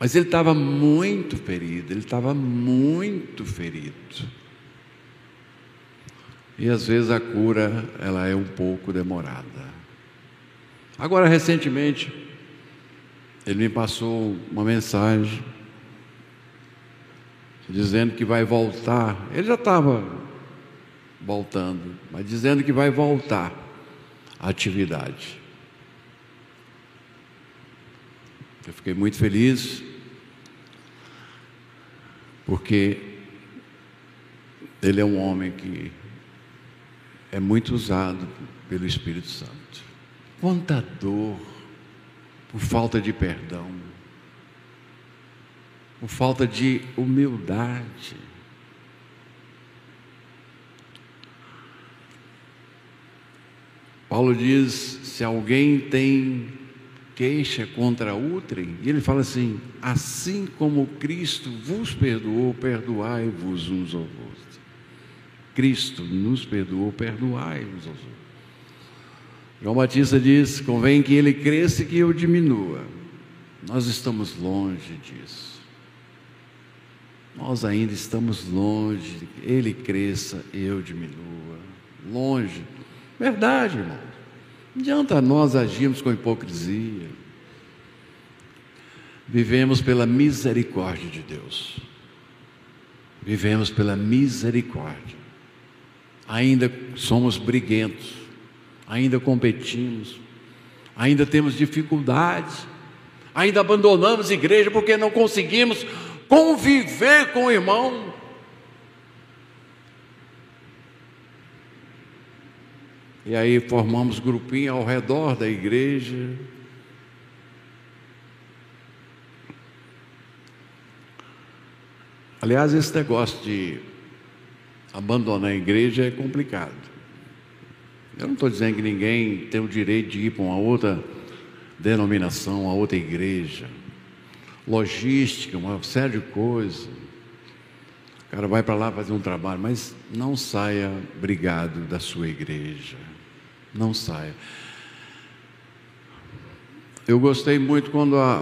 Mas 0.05 0.15
ele 0.15 0.27
estava 0.27 0.53
muito 0.53 1.35
ferido, 1.35 1.91
ele 1.91 2.01
estava 2.01 2.35
muito 2.35 3.43
ferido. 3.43 3.95
E 6.59 6.69
às 6.69 6.87
vezes 6.87 7.11
a 7.11 7.19
cura, 7.19 7.89
ela 7.99 8.29
é 8.29 8.37
um 8.37 8.45
pouco 8.45 8.93
demorada. 8.93 9.65
Agora, 10.99 11.27
recentemente, 11.27 12.13
ele 13.47 13.61
me 13.61 13.69
passou 13.71 14.37
uma 14.53 14.63
mensagem 14.63 15.43
dizendo 17.67 18.15
que 18.15 18.27
vai 18.27 18.45
voltar. 18.45 19.17
Ele 19.33 19.47
já 19.47 19.55
estava 19.55 20.05
voltando, 21.19 21.99
mas 22.13 22.29
dizendo 22.29 22.63
que 22.63 22.75
vai 22.75 22.91
voltar 22.91 23.51
à 24.39 24.51
atividade. 24.51 25.41
Eu 28.67 28.75
fiquei 28.75 28.93
muito 28.93 29.17
feliz, 29.17 29.94
porque 32.47 32.99
ele 34.83 35.01
é 35.01 35.05
um 35.05 35.19
homem 35.19 35.53
que 35.53 35.91
é 37.33 37.41
muito 37.41 37.75
usado 37.75 38.29
pelo 38.69 38.87
Espírito 38.87 39.29
Santo. 39.29 39.83
Quanta 40.41 40.81
dor 41.01 41.39
por 42.51 42.61
falta 42.61 43.01
de 43.01 43.13
perdão 43.13 43.85
por 46.05 46.09
falta 46.09 46.47
de 46.47 46.83
humildade. 46.99 48.15
Paulo 54.07 54.35
diz: 54.35 54.73
se 55.03 55.25
alguém 55.25 55.81
tem 55.81 56.53
queixa 57.15 57.67
contra 57.67 58.15
outrem, 58.15 58.77
e 58.83 58.89
ele 58.89 59.01
fala 59.01 59.21
assim: 59.21 59.61
assim 59.81 60.47
como 60.59 60.87
Cristo 60.99 61.51
vos 61.63 61.95
perdoou, 61.95 62.55
perdoai-vos 62.55 63.69
uns 63.69 63.95
aos 63.95 63.95
outros. 63.95 64.61
Cristo 65.55 66.03
nos 66.03 66.45
perdoou, 66.45 66.93
perdoai-vos 66.93 67.87
aos 67.87 67.87
outros. 67.87 68.25
João 69.63 69.75
Batista 69.75 70.19
diz: 70.19 70.61
convém 70.61 71.03
que 71.03 71.15
ele 71.15 71.33
cresça 71.33 71.83
e 71.83 71.87
que 71.87 71.99
eu 71.99 72.13
diminua. 72.13 72.85
Nós 73.67 73.87
estamos 73.87 74.37
longe 74.39 74.99
disso. 75.03 75.55
Nós 77.37 77.65
ainda 77.65 77.93
estamos 77.93 78.47
longe, 78.49 79.29
ele 79.43 79.73
cresça 79.73 80.45
eu 80.53 80.81
diminua. 80.81 81.59
Longe. 82.13 82.63
Verdade, 83.19 83.79
irmão. 83.79 84.14
Adianta 84.77 85.21
nós 85.21 85.55
agirmos 85.55 86.03
com 86.03 86.13
hipocrisia. 86.13 87.09
Vivemos 89.27 89.81
pela 89.81 90.05
misericórdia 90.05 91.09
de 91.09 91.21
Deus. 91.21 91.79
Vivemos 93.23 93.71
pela 93.71 93.97
misericórdia. 93.97 95.17
Ainda 96.27 96.71
somos 96.97 97.37
briguentos, 97.39 98.15
ainda 98.87 99.21
competimos, 99.21 100.19
ainda 100.97 101.25
temos 101.25 101.55
dificuldades, 101.55 102.67
ainda 103.35 103.61
abandonamos 103.61 104.31
igreja 104.31 104.71
porque 104.71 104.97
não 104.97 105.11
conseguimos 105.11 105.87
conviver 106.29 107.33
com 107.33 107.47
o 107.47 107.51
irmão. 107.51 108.15
E 113.27 113.35
aí 113.35 113.61
formamos 113.61 114.19
grupinho 114.19 114.75
ao 114.75 114.85
redor 114.85 115.35
da 115.37 115.49
igreja. 115.49 116.37
Aliás, 122.41 122.75
esse 122.75 122.95
negócio 122.95 123.43
de 123.43 123.81
abandonar 124.93 125.51
a 125.51 125.55
igreja 125.55 126.05
é 126.05 126.11
complicado. 126.11 126.73
Eu 128.19 128.27
não 128.27 128.35
estou 128.35 128.51
dizendo 128.51 128.77
que 128.77 128.83
ninguém 128.83 129.47
tem 129.47 129.61
o 129.61 129.69
direito 129.69 130.11
de 130.11 130.27
ir 130.27 130.31
para 130.31 130.45
uma 130.45 130.57
outra 130.57 131.03
denominação, 131.79 132.69
a 132.69 132.75
outra 132.75 132.97
igreja 132.97 133.67
logística, 134.67 135.57
uma 135.59 135.83
série 135.83 136.19
de 136.19 136.21
coisas. 136.21 136.85
O 136.85 138.31
cara 138.31 138.49
vai 138.49 138.63
para 138.63 138.75
lá 138.75 138.91
fazer 138.91 139.13
um 139.13 139.21
trabalho, 139.21 139.61
mas 139.61 139.95
não 140.13 140.37
saia 140.37 140.91
brigado 141.21 141.81
da 141.81 142.01
sua 142.01 142.29
igreja. 142.29 142.97
Não 143.75 143.93
saia. 143.93 144.35
Eu 147.07 147.19
gostei 147.19 147.59
muito 147.59 147.91
quando 147.91 148.17
a, 148.17 148.41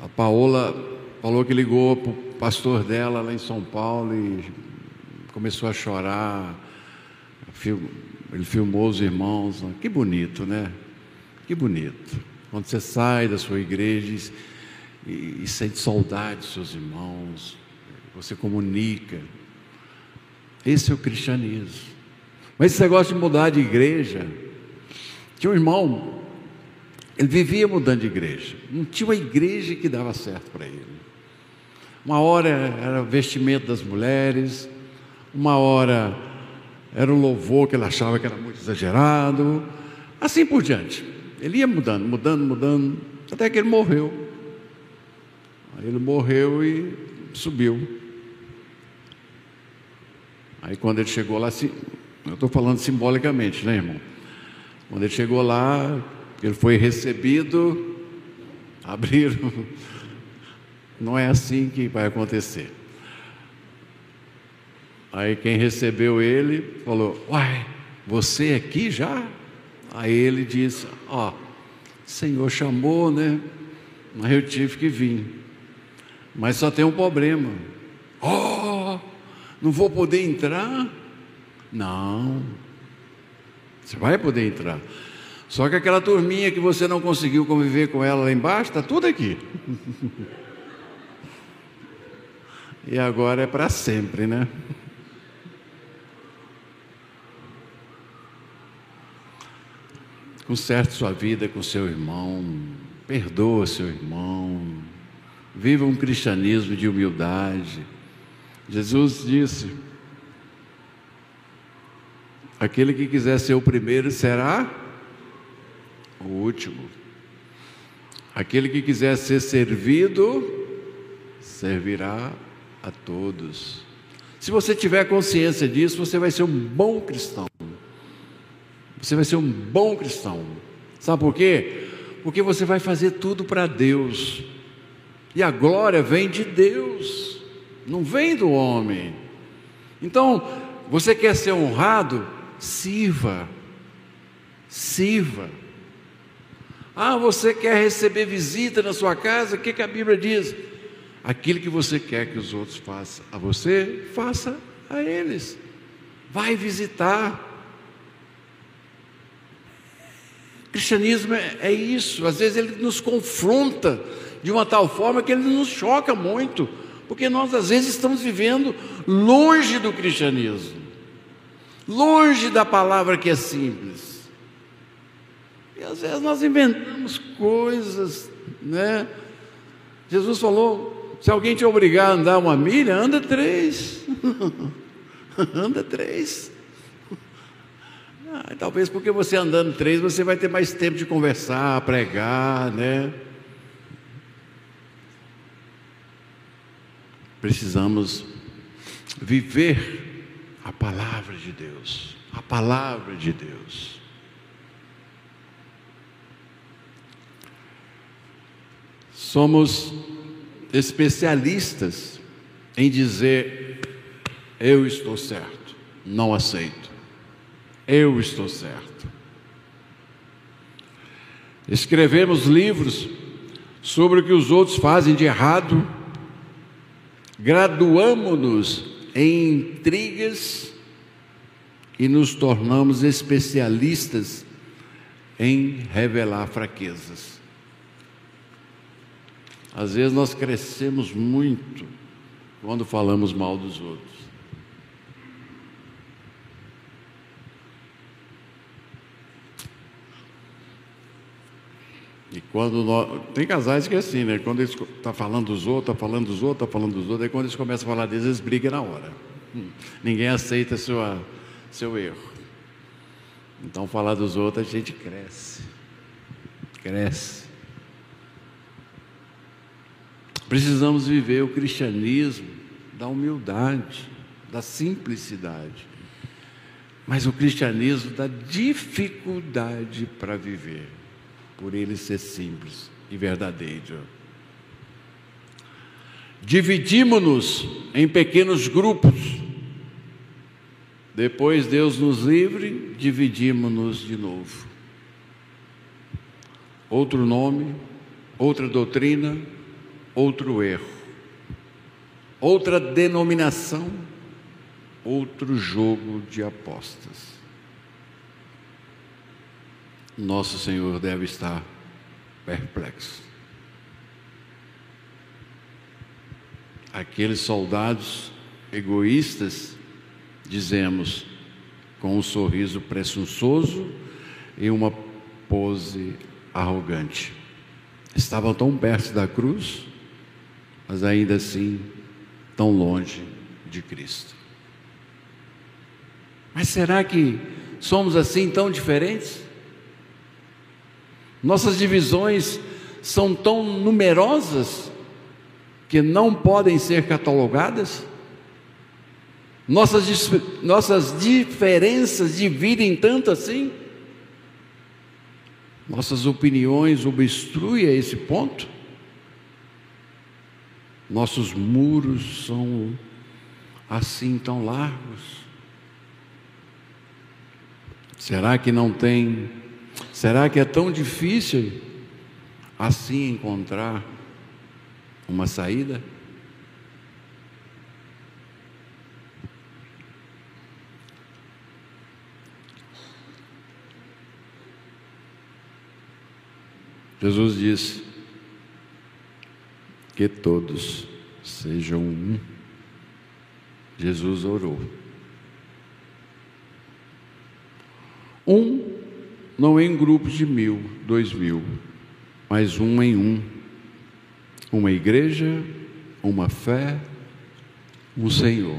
a 0.00 0.08
Paola 0.08 0.74
falou 1.20 1.44
que 1.44 1.52
ligou 1.52 1.96
para 1.96 2.10
o 2.10 2.14
pastor 2.38 2.84
dela 2.84 3.20
lá 3.20 3.34
em 3.34 3.38
São 3.38 3.62
Paulo 3.62 4.14
e 4.14 4.44
começou 5.32 5.68
a 5.68 5.72
chorar. 5.72 6.54
Ele 8.32 8.44
filmou 8.44 8.88
os 8.88 9.00
irmãos. 9.00 9.64
Que 9.80 9.88
bonito, 9.88 10.46
né? 10.46 10.72
Que 11.46 11.54
bonito. 11.54 12.18
Quando 12.50 12.66
você 12.66 12.80
sai 12.80 13.26
da 13.26 13.36
sua 13.36 13.58
igreja 13.58 14.32
e, 15.06 15.42
e 15.42 15.46
sente 15.46 15.78
saudade 15.78 16.40
dos 16.40 16.52
seus 16.52 16.74
irmãos, 16.74 17.58
você 18.14 18.34
comunica. 18.34 19.20
Esse 20.64 20.90
é 20.90 20.94
o 20.94 20.98
cristianismo. 20.98 21.95
Mas 22.58 22.72
esse 22.72 22.82
negócio 22.82 23.14
de 23.14 23.20
mudar 23.20 23.50
de 23.50 23.60
igreja, 23.60 24.26
tinha 25.38 25.50
um 25.50 25.54
irmão, 25.54 26.20
ele 27.18 27.28
vivia 27.28 27.68
mudando 27.68 28.00
de 28.00 28.06
igreja, 28.06 28.56
não 28.70 28.84
tinha 28.84 29.06
uma 29.06 29.14
igreja 29.14 29.74
que 29.74 29.88
dava 29.88 30.12
certo 30.14 30.50
para 30.50 30.66
ele. 30.66 30.96
Uma 32.04 32.20
hora 32.20 32.48
era 32.48 33.02
vestimento 33.02 33.66
das 33.66 33.82
mulheres, 33.82 34.68
uma 35.34 35.58
hora 35.58 36.16
era 36.94 37.12
o 37.12 37.20
louvor 37.20 37.68
que 37.68 37.76
ele 37.76 37.84
achava 37.84 38.18
que 38.18 38.26
era 38.26 38.36
muito 38.36 38.58
exagerado, 38.58 39.62
assim 40.20 40.46
por 40.46 40.62
diante. 40.62 41.04
Ele 41.40 41.58
ia 41.58 41.66
mudando, 41.66 42.06
mudando, 42.06 42.42
mudando, 42.42 42.98
até 43.30 43.50
que 43.50 43.58
ele 43.58 43.68
morreu. 43.68 44.28
Aí 45.76 45.86
ele 45.86 45.98
morreu 45.98 46.64
e 46.64 46.94
subiu. 47.34 48.00
Aí 50.62 50.76
quando 50.76 51.00
ele 51.00 51.08
chegou 51.08 51.38
lá, 51.38 51.50
eu 52.26 52.34
estou 52.34 52.48
falando 52.48 52.78
simbolicamente, 52.78 53.64
né, 53.64 53.76
irmão? 53.76 54.00
Quando 54.88 55.02
ele 55.02 55.12
chegou 55.12 55.42
lá, 55.42 56.02
ele 56.42 56.54
foi 56.54 56.76
recebido, 56.76 57.96
abriram. 58.82 59.52
Não 61.00 61.18
é 61.18 61.26
assim 61.26 61.70
que 61.72 61.88
vai 61.88 62.06
acontecer. 62.06 62.72
Aí 65.12 65.36
quem 65.36 65.56
recebeu 65.56 66.20
ele 66.20 66.82
falou: 66.84 67.24
Uai, 67.28 67.66
Você 68.06 68.54
aqui 68.54 68.90
já? 68.90 69.26
Aí 69.94 70.12
ele 70.12 70.44
disse: 70.44 70.86
Ó, 71.08 71.30
oh, 71.30 71.34
Senhor 72.04 72.50
chamou, 72.50 73.10
né? 73.10 73.40
Mas 74.14 74.32
eu 74.32 74.42
tive 74.42 74.76
que 74.76 74.88
vir. 74.88 75.42
Mas 76.34 76.56
só 76.56 76.70
tem 76.70 76.84
um 76.84 76.92
problema. 76.92 77.50
Oh, 78.20 78.98
não 79.60 79.70
vou 79.70 79.88
poder 79.88 80.22
entrar? 80.22 80.86
Não. 81.72 82.42
Você 83.84 83.96
vai 83.96 84.18
poder 84.18 84.48
entrar. 84.48 84.80
Só 85.48 85.68
que 85.68 85.76
aquela 85.76 86.00
turminha 86.00 86.50
que 86.50 86.58
você 86.58 86.88
não 86.88 87.00
conseguiu 87.00 87.46
conviver 87.46 87.88
com 87.88 88.02
ela 88.02 88.24
lá 88.24 88.32
embaixo, 88.32 88.70
está 88.70 88.82
tudo 88.82 89.06
aqui. 89.06 89.38
e 92.86 92.98
agora 92.98 93.42
é 93.42 93.46
para 93.46 93.68
sempre, 93.68 94.26
né? 94.26 94.48
Conserte 100.46 100.92
sua 100.92 101.12
vida 101.12 101.48
com 101.48 101.62
seu 101.62 101.88
irmão, 101.88 102.44
perdoa 103.06 103.66
seu 103.66 103.88
irmão, 103.88 104.76
viva 105.54 105.84
um 105.84 105.94
cristianismo 105.94 106.76
de 106.76 106.86
humildade. 106.86 107.84
Jesus 108.68 109.24
disse: 109.24 109.70
aquele 112.58 112.92
que 112.94 113.06
quiser 113.06 113.38
ser 113.38 113.54
o 113.54 113.60
primeiro 113.60 114.10
será 114.10 114.70
o 116.20 116.28
último. 116.28 116.88
Aquele 118.34 118.68
que 118.68 118.82
quiser 118.82 119.16
ser 119.16 119.40
servido, 119.40 120.66
servirá 121.40 122.32
a 122.82 122.90
todos. 122.90 123.82
Se 124.38 124.50
você 124.50 124.74
tiver 124.74 125.04
consciência 125.04 125.66
disso, 125.66 125.96
você 125.96 126.18
vai 126.18 126.30
ser 126.30 126.42
um 126.42 126.46
bom 126.46 127.00
cristão. 127.00 127.46
Você 129.00 129.14
vai 129.14 129.24
ser 129.24 129.36
um 129.36 129.50
bom 129.50 129.96
cristão. 129.96 130.44
Sabe 131.00 131.20
por 131.20 131.34
quê? 131.34 131.88
Porque 132.22 132.42
você 132.42 132.64
vai 132.64 132.78
fazer 132.78 133.12
tudo 133.12 133.44
para 133.44 133.66
Deus. 133.66 134.44
E 135.34 135.42
a 135.42 135.50
glória 135.50 136.02
vem 136.02 136.28
de 136.28 136.44
Deus, 136.44 137.42
não 137.86 138.02
vem 138.02 138.34
do 138.34 138.50
homem. 138.50 139.14
Então, 140.00 140.42
você 140.90 141.14
quer 141.14 141.34
ser 141.34 141.52
honrado? 141.52 142.26
Sirva. 142.58 143.48
Sirva. 144.68 145.48
Ah, 146.94 147.16
você 147.16 147.52
quer 147.52 147.82
receber 147.82 148.24
visita 148.24 148.82
na 148.82 148.92
sua 148.92 149.14
casa? 149.14 149.56
O 149.56 149.58
que, 149.58 149.72
que 149.72 149.82
a 149.82 149.86
Bíblia 149.86 150.16
diz? 150.16 150.54
Aquilo 151.22 151.60
que 151.60 151.68
você 151.68 151.98
quer 151.98 152.32
que 152.32 152.38
os 152.38 152.54
outros 152.54 152.76
façam 152.76 153.24
a 153.30 153.38
você, 153.38 154.08
faça 154.14 154.56
a 154.88 155.02
eles. 155.02 155.58
Vai 156.30 156.56
visitar. 156.56 157.46
cristianismo 160.76 161.32
é, 161.32 161.56
é 161.62 161.72
isso, 161.72 162.26
às 162.26 162.38
vezes 162.38 162.58
ele 162.58 162.82
nos 162.82 163.00
confronta 163.00 163.98
de 164.42 164.50
uma 164.50 164.66
tal 164.66 164.86
forma 164.86 165.22
que 165.22 165.32
ele 165.32 165.42
nos 165.42 165.68
choca 165.68 166.14
muito, 166.14 166.68
porque 167.08 167.30
nós 167.30 167.54
às 167.54 167.70
vezes 167.70 167.94
estamos 167.94 168.20
vivendo 168.20 168.74
longe 169.06 169.78
do 169.78 169.90
cristianismo, 169.90 170.82
longe 171.86 172.50
da 172.50 172.64
palavra 172.64 173.16
que 173.16 173.30
é 173.30 173.34
simples. 173.34 174.28
E 175.76 175.82
às 175.82 176.00
vezes 176.00 176.20
nós 176.20 176.42
inventamos 176.42 177.18
coisas, 177.18 178.30
né? 178.62 179.06
Jesus 180.08 180.38
falou: 180.38 181.18
se 181.20 181.30
alguém 181.30 181.54
te 181.54 181.64
obrigar 181.64 182.10
a 182.10 182.14
andar 182.14 182.38
uma 182.38 182.56
milha, 182.56 182.94
anda 182.94 183.20
três. 183.20 184.04
anda 185.54 185.82
três. 185.84 186.50
Ah, 188.32 188.54
talvez 188.58 188.88
porque 188.88 189.10
você 189.10 189.36
andando 189.36 189.76
três, 189.76 190.00
você 190.00 190.24
vai 190.24 190.36
ter 190.36 190.48
mais 190.48 190.72
tempo 190.72 190.96
de 190.96 191.06
conversar, 191.06 191.80
pregar, 191.82 192.70
né? 192.72 193.12
Precisamos 197.40 198.24
viver 199.20 200.05
a 200.66 200.72
palavra 200.72 201.36
de 201.36 201.52
Deus, 201.52 202.16
a 202.32 202.42
palavra 202.42 203.14
de 203.14 203.32
Deus. 203.32 204.00
Somos 209.12 209.94
especialistas 210.72 212.20
em 212.76 212.90
dizer 212.90 213.80
eu 214.58 214.84
estou 214.84 215.16
certo, 215.16 215.76
não 216.04 216.34
aceito. 216.34 216.90
Eu 217.86 218.18
estou 218.18 218.48
certo. 218.48 219.06
Escrevemos 221.68 222.46
livros 222.46 223.08
sobre 223.80 224.18
o 224.18 224.24
que 224.24 224.32
os 224.32 224.50
outros 224.50 224.78
fazem 224.78 225.14
de 225.14 225.26
errado, 225.26 225.86
graduamos-nos 227.38 228.95
em 229.16 229.54
intrigas 229.54 230.74
e 231.98 232.06
nos 232.06 232.34
tornamos 232.34 233.02
especialistas 233.02 234.44
em 235.38 235.78
revelar 235.90 236.46
fraquezas. 236.48 237.40
Às 239.74 239.94
vezes 239.94 240.12
nós 240.12 240.34
crescemos 240.34 241.12
muito 241.12 241.86
quando 242.60 242.84
falamos 242.84 243.32
mal 243.32 243.56
dos 243.56 243.80
outros. 243.80 244.25
E 252.36 252.42
quando 252.52 252.84
nós, 252.84 253.22
tem 253.32 253.46
casais 253.46 253.88
que 253.88 253.94
é 253.94 253.98
assim, 253.98 254.22
né? 254.22 254.38
Quando 254.38 254.60
eles 254.60 254.72
estão 254.72 254.86
tá 255.02 255.10
falando 255.14 255.46
dos 255.46 255.66
outros, 255.66 255.94
está 255.94 256.06
falando 256.06 256.26
dos 256.26 256.42
outros, 256.42 256.66
está 256.66 256.78
falando 256.78 256.92
dos 256.92 257.04
outros, 257.08 257.22
aí 257.22 257.28
quando 257.30 257.44
eles 257.46 257.56
começam 257.56 257.88
a 257.88 257.94
falar 257.94 258.04
deles, 258.04 258.26
eles 258.26 258.40
brigam 258.40 258.72
na 258.72 258.82
hora. 258.82 259.10
Hum, 259.54 259.70
ninguém 260.04 260.28
aceita 260.28 260.76
sua, 260.76 261.18
seu 261.70 261.96
erro. 261.96 262.30
Então, 263.64 263.86
falar 263.88 264.12
dos 264.12 264.36
outros, 264.36 264.68
a 264.68 264.70
gente 264.70 264.92
cresce. 264.92 265.62
Cresce. 266.82 267.46
Precisamos 270.46 271.08
viver 271.08 271.42
o 271.42 271.48
cristianismo 271.48 272.50
da 272.98 273.08
humildade, 273.08 274.10
da 274.52 274.60
simplicidade, 274.60 275.86
mas 277.06 277.26
o 277.26 277.32
cristianismo 277.32 278.10
da 278.10 278.26
dificuldade 278.26 280.06
para 280.18 280.36
viver 280.36 280.95
por 281.56 281.74
ele 281.74 281.96
ser 281.96 282.18
simples 282.18 282.90
e 283.10 283.16
verdadeiro. 283.16 284.00
Dividimos-nos 286.42 287.66
em 287.94 288.06
pequenos 288.06 288.68
grupos. 288.68 289.14
Depois 291.14 291.66
Deus 291.66 291.98
nos 291.98 292.20
livre, 292.24 292.94
dividimos-nos 292.98 293.98
de 294.00 294.16
novo. 294.16 294.66
Outro 296.90 297.24
nome, 297.24 297.74
outra 298.38 298.68
doutrina, 298.68 299.36
outro 300.14 300.62
erro. 300.62 300.96
Outra 302.38 302.78
denominação, 302.78 303.90
outro 305.02 305.56
jogo 305.56 306.22
de 306.30 306.42
apostas 306.42 307.36
nosso 310.16 310.58
Senhor 310.58 310.98
deve 310.98 311.24
estar 311.24 311.62
perplexo. 312.44 313.22
Aqueles 316.92 317.40
soldados 317.40 318.32
egoístas, 318.72 319.76
dizemos, 320.48 321.26
com 322.00 322.16
um 322.16 322.22
sorriso 322.22 322.80
presunçoso 322.80 323.90
e 324.56 324.70
uma 324.70 324.90
pose 325.48 326.14
arrogante. 326.54 327.32
Estavam 328.14 328.54
tão 328.54 328.76
perto 328.76 329.12
da 329.12 329.28
cruz, 329.28 329.84
mas 330.88 331.02
ainda 331.02 331.34
assim 331.34 331.80
tão 332.56 332.70
longe 332.70 333.22
de 333.70 333.82
Cristo. 333.82 334.34
Mas 336.54 336.68
será 336.68 337.04
que 337.04 337.38
somos 337.78 338.16
assim 338.16 338.50
tão 338.50 338.70
diferentes? 338.70 339.45
Nossas 341.42 341.78
divisões 341.78 342.58
são 343.02 343.34
tão 343.34 343.62
numerosas 343.62 344.90
que 345.88 346.02
não 346.02 346.34
podem 346.34 346.78
ser 346.78 347.06
catalogadas. 347.06 348.04
Nossas, 349.68 350.30
nossas 350.62 351.18
diferenças 351.20 352.36
dividem 352.36 352.96
tanto 352.96 353.30
assim. 353.30 353.72
Nossas 355.88 356.26
opiniões 356.26 357.06
obstruem 357.06 357.86
a 357.86 357.92
esse 357.92 358.16
ponto. 358.16 358.68
Nossos 361.08 361.52
muros 361.52 362.46
são 362.46 362.98
assim 363.88 364.38
tão 364.38 364.64
largos. 364.64 365.46
Será 368.18 368.58
que 368.58 368.72
não 368.72 368.92
tem? 368.92 369.48
Será 370.16 370.48
que 370.48 370.58
é 370.58 370.64
tão 370.64 370.90
difícil 370.90 371.78
assim 372.78 373.32
encontrar 373.32 374.02
uma 375.28 375.46
saída? 375.46 376.02
Jesus 387.20 387.58
disse 387.58 388.02
que 390.14 390.26
todos 390.30 391.06
sejam 391.44 392.00
um. 392.00 392.40
Jesus 393.98 394.46
orou. 394.46 394.80
Um, 398.46 399.05
não 399.58 399.80
em 399.80 399.96
grupos 399.96 400.32
de 400.32 400.44
mil, 400.44 400.80
dois 401.06 401.32
mil, 401.32 401.62
mas 402.48 402.78
um 402.78 403.02
em 403.02 403.16
um. 403.16 403.42
Uma 404.70 404.90
igreja, 404.90 405.62
uma 406.22 406.48
fé, 406.48 406.98
um 408.16 408.28
Senhor. 408.28 408.78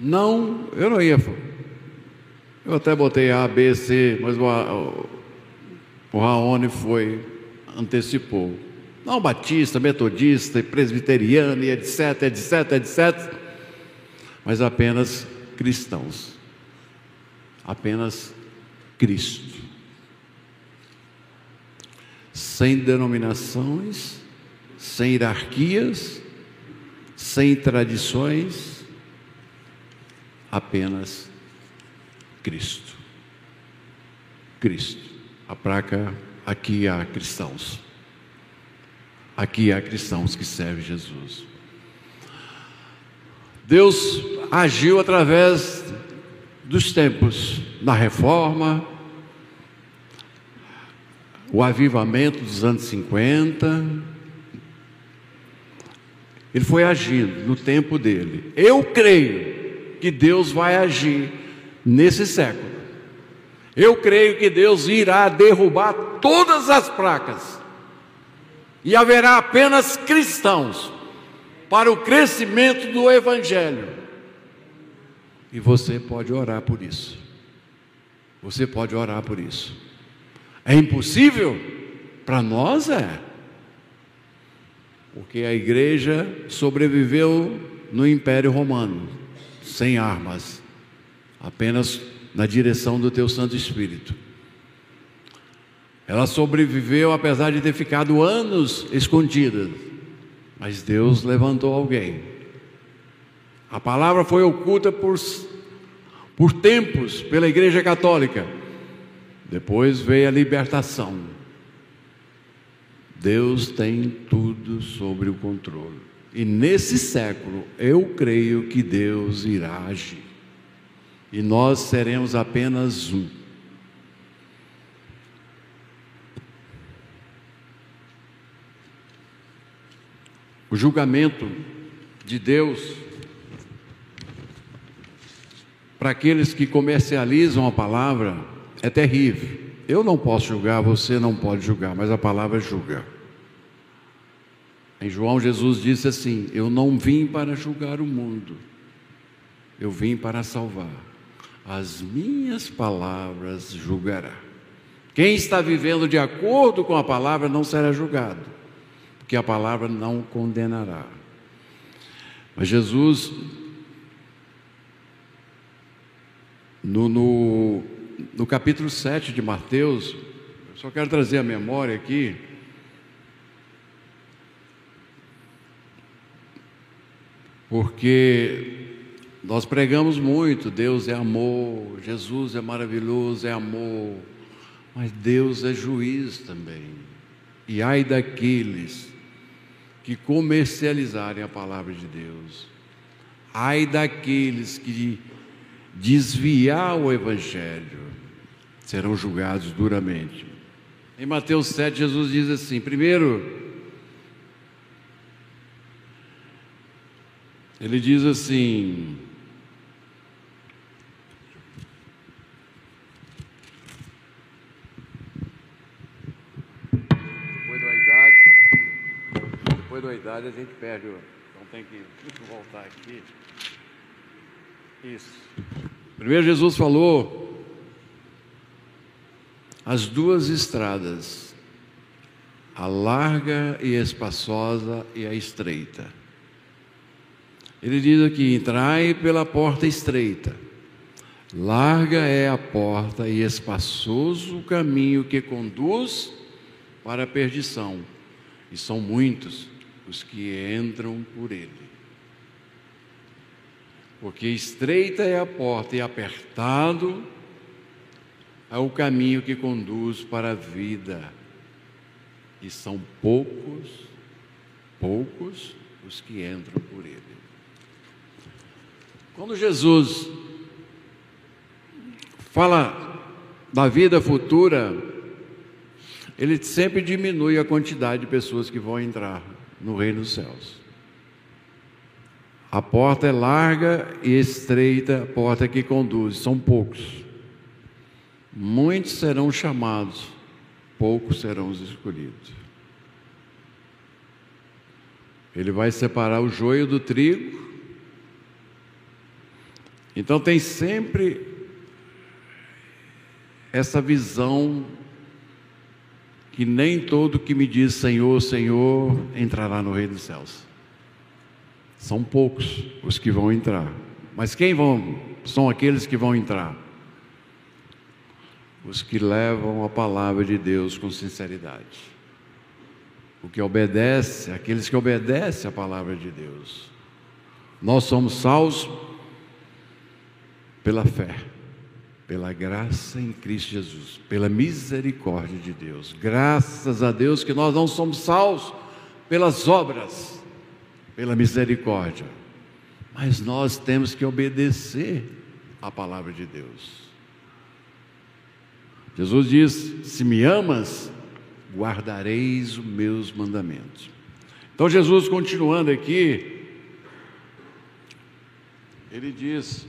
Não, 0.00 0.68
eu 0.74 0.90
não 0.90 1.00
ia. 1.00 1.18
Eu 2.64 2.74
até 2.74 2.94
botei 2.94 3.30
A, 3.30 3.46
B, 3.46 3.74
C, 3.74 4.18
mas 4.20 4.36
o, 4.38 5.06
o 6.12 6.18
Raoni 6.18 6.68
foi, 6.68 7.20
antecipou. 7.76 8.58
Não 9.04 9.20
batista, 9.20 9.78
metodista, 9.78 10.62
presbiteriano, 10.62 11.62
e 11.64 11.70
etc, 11.70 12.22
etc, 12.22 12.72
etc 12.72 13.47
mas 14.48 14.62
apenas 14.62 15.26
cristãos. 15.58 16.32
Apenas 17.62 18.34
Cristo. 18.96 19.60
Sem 22.32 22.78
denominações, 22.78 24.22
sem 24.78 25.12
hierarquias, 25.12 26.22
sem 27.14 27.54
tradições, 27.56 28.86
apenas 30.50 31.30
Cristo. 32.42 32.96
Cristo. 34.60 35.10
A 35.46 35.54
placa 35.54 36.14
aqui 36.46 36.88
há 36.88 37.04
cristãos. 37.04 37.80
Aqui 39.36 39.70
há 39.72 39.82
cristãos 39.82 40.34
que 40.34 40.44
servem 40.46 40.82
Jesus. 40.82 41.47
Deus 43.68 44.22
agiu 44.50 44.98
através 44.98 45.84
dos 46.64 46.90
tempos, 46.90 47.60
na 47.82 47.92
reforma, 47.92 48.82
o 51.52 51.62
avivamento 51.62 52.40
dos 52.40 52.64
anos 52.64 52.84
50. 52.84 53.84
Ele 56.54 56.64
foi 56.64 56.82
agindo 56.82 57.46
no 57.46 57.54
tempo 57.54 57.98
dele. 57.98 58.54
Eu 58.56 58.82
creio 58.82 59.98
que 60.00 60.10
Deus 60.10 60.50
vai 60.50 60.74
agir 60.74 61.30
nesse 61.84 62.26
século. 62.26 62.70
Eu 63.76 63.96
creio 63.96 64.38
que 64.38 64.48
Deus 64.48 64.88
irá 64.88 65.28
derrubar 65.28 65.92
todas 66.22 66.70
as 66.70 66.88
placas 66.88 67.60
e 68.82 68.96
haverá 68.96 69.36
apenas 69.36 69.94
cristãos 69.94 70.96
para 71.68 71.90
o 71.90 71.98
crescimento 71.98 72.92
do 72.92 73.10
Evangelho. 73.10 73.88
E 75.52 75.60
você 75.60 75.98
pode 75.98 76.32
orar 76.32 76.62
por 76.62 76.82
isso. 76.82 77.18
Você 78.42 78.66
pode 78.66 78.94
orar 78.94 79.22
por 79.22 79.38
isso. 79.38 79.76
É 80.64 80.74
impossível? 80.74 81.58
Para 82.24 82.42
nós 82.42 82.88
é. 82.88 83.20
Porque 85.14 85.40
a 85.40 85.54
igreja 85.54 86.26
sobreviveu 86.48 87.58
no 87.92 88.06
Império 88.06 88.50
Romano, 88.50 89.08
sem 89.62 89.98
armas, 89.98 90.62
apenas 91.40 92.00
na 92.34 92.46
direção 92.46 93.00
do 93.00 93.10
teu 93.10 93.28
Santo 93.28 93.56
Espírito. 93.56 94.14
Ela 96.06 96.26
sobreviveu 96.26 97.12
apesar 97.12 97.50
de 97.50 97.60
ter 97.60 97.72
ficado 97.72 98.22
anos 98.22 98.86
escondida, 98.92 99.68
mas 100.58 100.82
Deus 100.82 101.22
levantou 101.22 101.72
alguém. 101.72 102.22
A 103.70 103.78
palavra 103.78 104.24
foi 104.24 104.42
oculta 104.42 104.90
por, 104.90 105.16
por 106.36 106.52
tempos 106.52 107.22
pela 107.22 107.48
Igreja 107.48 107.82
Católica. 107.82 108.46
Depois 109.50 110.00
veio 110.00 110.28
a 110.28 110.30
libertação. 110.30 111.18
Deus 113.20 113.68
tem 113.68 114.08
tudo 114.28 114.80
sobre 114.80 115.28
o 115.28 115.34
controle. 115.34 115.98
E 116.32 116.44
nesse 116.44 116.98
século, 116.98 117.64
eu 117.78 118.14
creio 118.16 118.68
que 118.68 118.82
Deus 118.82 119.44
irá 119.44 119.86
agir. 119.86 120.22
E 121.32 121.42
nós 121.42 121.80
seremos 121.80 122.34
apenas 122.34 123.12
um. 123.12 123.37
O 130.70 130.76
julgamento 130.76 131.50
de 132.26 132.38
Deus 132.38 132.94
para 135.98 136.10
aqueles 136.10 136.52
que 136.52 136.66
comercializam 136.66 137.66
a 137.66 137.72
palavra 137.72 138.36
é 138.82 138.90
terrível. 138.90 139.66
Eu 139.88 140.04
não 140.04 140.18
posso 140.18 140.48
julgar, 140.48 140.82
você 140.82 141.18
não 141.18 141.34
pode 141.34 141.64
julgar, 141.64 141.94
mas 141.94 142.10
a 142.10 142.18
palavra 142.18 142.60
julga. 142.60 143.04
Em 145.00 145.08
João, 145.08 145.40
Jesus 145.40 145.80
disse 145.80 146.06
assim: 146.06 146.48
Eu 146.52 146.68
não 146.68 146.98
vim 146.98 147.26
para 147.26 147.56
julgar 147.56 148.00
o 148.00 148.06
mundo, 148.06 148.56
eu 149.80 149.90
vim 149.90 150.16
para 150.16 150.42
salvar. 150.42 151.08
As 151.64 152.02
minhas 152.02 152.68
palavras 152.68 153.72
julgará. 153.72 154.34
Quem 155.14 155.34
está 155.34 155.60
vivendo 155.60 156.06
de 156.06 156.18
acordo 156.18 156.84
com 156.84 156.96
a 156.96 157.02
palavra 157.02 157.48
não 157.48 157.64
será 157.64 157.90
julgado 157.90 158.57
porque 159.28 159.36
a 159.36 159.42
palavra 159.42 159.88
não 159.88 160.22
condenará. 160.22 161.06
Mas 162.56 162.66
Jesus, 162.66 163.30
no, 166.82 167.10
no, 167.10 167.82
no 168.32 168.46
capítulo 168.46 168.88
7 168.88 169.34
de 169.34 169.42
Mateus, 169.42 170.14
eu 170.70 170.76
só 170.76 170.90
quero 170.90 171.10
trazer 171.10 171.36
a 171.36 171.42
memória 171.42 171.94
aqui, 171.94 172.36
porque 177.68 178.86
nós 179.44 179.66
pregamos 179.66 180.18
muito, 180.18 180.70
Deus 180.70 181.06
é 181.06 181.12
amor, 181.12 182.00
Jesus 182.02 182.54
é 182.54 182.62
maravilhoso, 182.62 183.46
é 183.46 183.52
amor, 183.52 184.16
mas 184.96 185.12
Deus 185.12 185.64
é 185.64 185.74
juiz 185.74 186.38
também. 186.38 186.94
E 187.68 187.82
ai 187.82 188.02
daqueles 188.02 189.07
que 190.08 190.16
comercializarem 190.16 191.44
a 191.44 191.48
palavra 191.48 191.92
de 191.92 192.06
Deus. 192.06 192.66
Ai 193.52 193.84
daqueles 193.84 194.78
que 194.78 195.20
desviar 195.92 196.96
o 196.96 197.12
evangelho, 197.12 197.98
serão 198.86 199.14
julgados 199.14 199.70
duramente. 199.72 200.46
Em 201.18 201.26
Mateus 201.26 201.66
7, 201.66 201.98
Jesus 201.98 202.32
diz 202.32 202.48
assim: 202.48 202.80
primeiro, 202.80 203.76
ele 207.78 208.00
diz 208.00 208.24
assim: 208.24 209.18
depois 219.98 220.02
da 220.02 220.14
idade 220.14 220.46
a 220.46 220.50
gente 220.50 220.72
perde, 220.74 221.08
então 221.08 221.66
tem 221.72 221.84
que 221.84 222.02
voltar 222.48 222.82
aqui. 222.82 223.22
Isso. 225.02 225.40
Primeiro 226.16 226.44
Jesus 226.44 226.76
falou 226.76 227.64
as 229.84 230.06
duas 230.06 230.48
estradas, 230.48 231.54
a 232.74 232.86
larga 232.86 233.78
e 233.82 233.94
espaçosa 233.94 235.04
e 235.14 235.26
a 235.26 235.34
estreita. 235.34 236.06
Ele 237.82 238.00
diz 238.00 238.22
aqui: 238.22 238.54
entrai 238.54 239.14
pela 239.14 239.44
porta 239.44 239.86
estreita. 239.86 240.54
Larga 241.52 242.18
é 242.18 242.48
a 242.48 242.58
porta 242.58 243.28
e 243.28 243.40
espaçoso 243.40 244.58
o 244.58 244.62
caminho 244.62 245.24
que 245.24 245.40
conduz 245.40 246.32
para 247.02 247.22
a 247.22 247.26
perdição, 247.26 248.04
e 248.70 248.76
são 248.76 249.00
muitos 249.00 249.77
os 250.08 250.22
que 250.22 250.74
entram 250.74 251.24
por 251.34 251.52
ele. 251.52 251.88
Porque 254.20 254.48
estreita 254.48 255.22
é 255.22 255.38
a 255.38 255.46
porta 255.46 255.94
e 255.94 256.00
apertado 256.00 257.22
é 258.70 258.76
o 258.76 258.90
caminho 258.90 259.42
que 259.42 259.54
conduz 259.54 260.22
para 260.24 260.52
a 260.52 260.54
vida. 260.54 261.32
E 262.60 262.70
são 262.70 263.00
poucos, 263.22 264.08
poucos 264.98 265.76
os 266.06 266.20
que 266.20 266.44
entram 266.44 266.80
por 266.90 267.04
ele. 267.04 267.22
Quando 269.34 269.54
Jesus 269.54 270.28
fala 272.50 273.22
da 273.72 273.88
vida 273.88 274.20
futura, 274.20 274.96
ele 276.36 276.60
sempre 276.62 277.00
diminui 277.00 277.58
a 277.58 277.64
quantidade 277.64 278.22
de 278.22 278.26
pessoas 278.26 278.68
que 278.68 278.80
vão 278.80 278.98
entrar 278.98 279.57
no 279.80 279.96
reino 279.96 280.20
dos 280.20 280.32
céus. 280.32 280.78
A 282.70 282.82
porta 282.82 283.26
é 283.26 283.32
larga 283.32 284.06
e 284.22 284.38
estreita, 284.38 285.22
a 285.22 285.26
porta 285.26 285.66
que 285.66 285.82
conduz, 285.82 286.38
são 286.38 286.58
poucos. 286.58 287.24
Muitos 288.52 289.12
serão 289.12 289.50
chamados, 289.50 290.28
poucos 290.98 291.40
serão 291.40 291.70
os 291.70 291.80
escolhidos. 291.80 292.52
Ele 295.56 295.70
vai 295.70 295.90
separar 295.90 296.40
o 296.40 296.48
joio 296.48 296.86
do 296.86 297.00
trigo. 297.00 297.58
Então 300.14 300.38
tem 300.38 300.58
sempre 300.58 301.46
essa 303.72 304.00
visão 304.00 304.84
que 306.58 306.64
nem 306.64 306.98
todo 306.98 307.38
que 307.38 307.54
me 307.54 307.68
diz 307.68 307.94
Senhor, 307.94 308.42
Senhor 308.42 309.16
entrará 309.36 309.80
no 309.80 309.92
reino 309.92 310.14
dos 310.14 310.22
céus. 310.22 310.64
São 311.96 312.24
poucos 312.24 312.84
os 313.00 313.16
que 313.16 313.30
vão 313.30 313.52
entrar. 313.52 313.92
Mas 314.34 314.56
quem 314.56 314.74
vão? 314.74 315.20
São 315.44 315.70
aqueles 315.70 316.04
que 316.04 316.16
vão 316.16 316.34
entrar. 316.34 316.76
Os 318.84 319.02
que 319.02 319.20
levam 319.20 319.84
a 319.84 319.88
palavra 319.88 320.44
de 320.44 320.58
Deus 320.58 320.98
com 320.98 321.12
sinceridade. 321.12 322.00
O 323.40 323.48
que 323.48 323.62
obedece, 323.62 324.50
aqueles 324.50 324.88
que 324.88 324.96
obedecem 324.96 325.68
a 325.68 325.72
palavra 325.72 326.16
de 326.16 326.28
Deus. 326.28 326.90
Nós 327.80 328.02
somos 328.02 328.32
salvos 328.32 328.90
pela 330.82 331.04
fé, 331.04 331.36
pela 332.28 332.52
graça 332.52 333.20
em 333.20 333.32
Cristo 333.32 333.70
Jesus, 333.70 334.20
pela 334.28 334.48
misericórdia 334.48 335.58
de 335.58 335.72
Deus. 335.72 336.14
Graças 336.20 337.02
a 337.02 337.10
Deus 337.10 337.42
que 337.42 337.54
nós 337.54 337.74
não 337.74 337.88
somos 337.88 338.18
salvos 338.18 338.72
pelas 339.28 339.66
obras 339.66 340.38
pela 341.18 341.34
misericórdia. 341.34 342.26
Mas 343.12 343.40
nós 343.40 343.76
temos 343.76 344.14
que 344.14 344.24
obedecer 344.24 345.24
à 345.82 345.90
palavra 345.90 346.32
de 346.32 346.46
Deus. 346.46 347.08
Jesus 349.16 349.48
diz: 349.48 349.72
Se 350.04 350.22
me 350.22 350.44
amas, 350.44 351.10
guardareis 351.76 352.78
os 352.78 352.84
meus 352.84 353.32
mandamentos. 353.32 354.08
Então, 354.72 354.88
Jesus, 354.88 355.28
continuando 355.28 355.90
aqui, 355.90 356.68
ele 359.10 359.32
diz: 359.32 359.88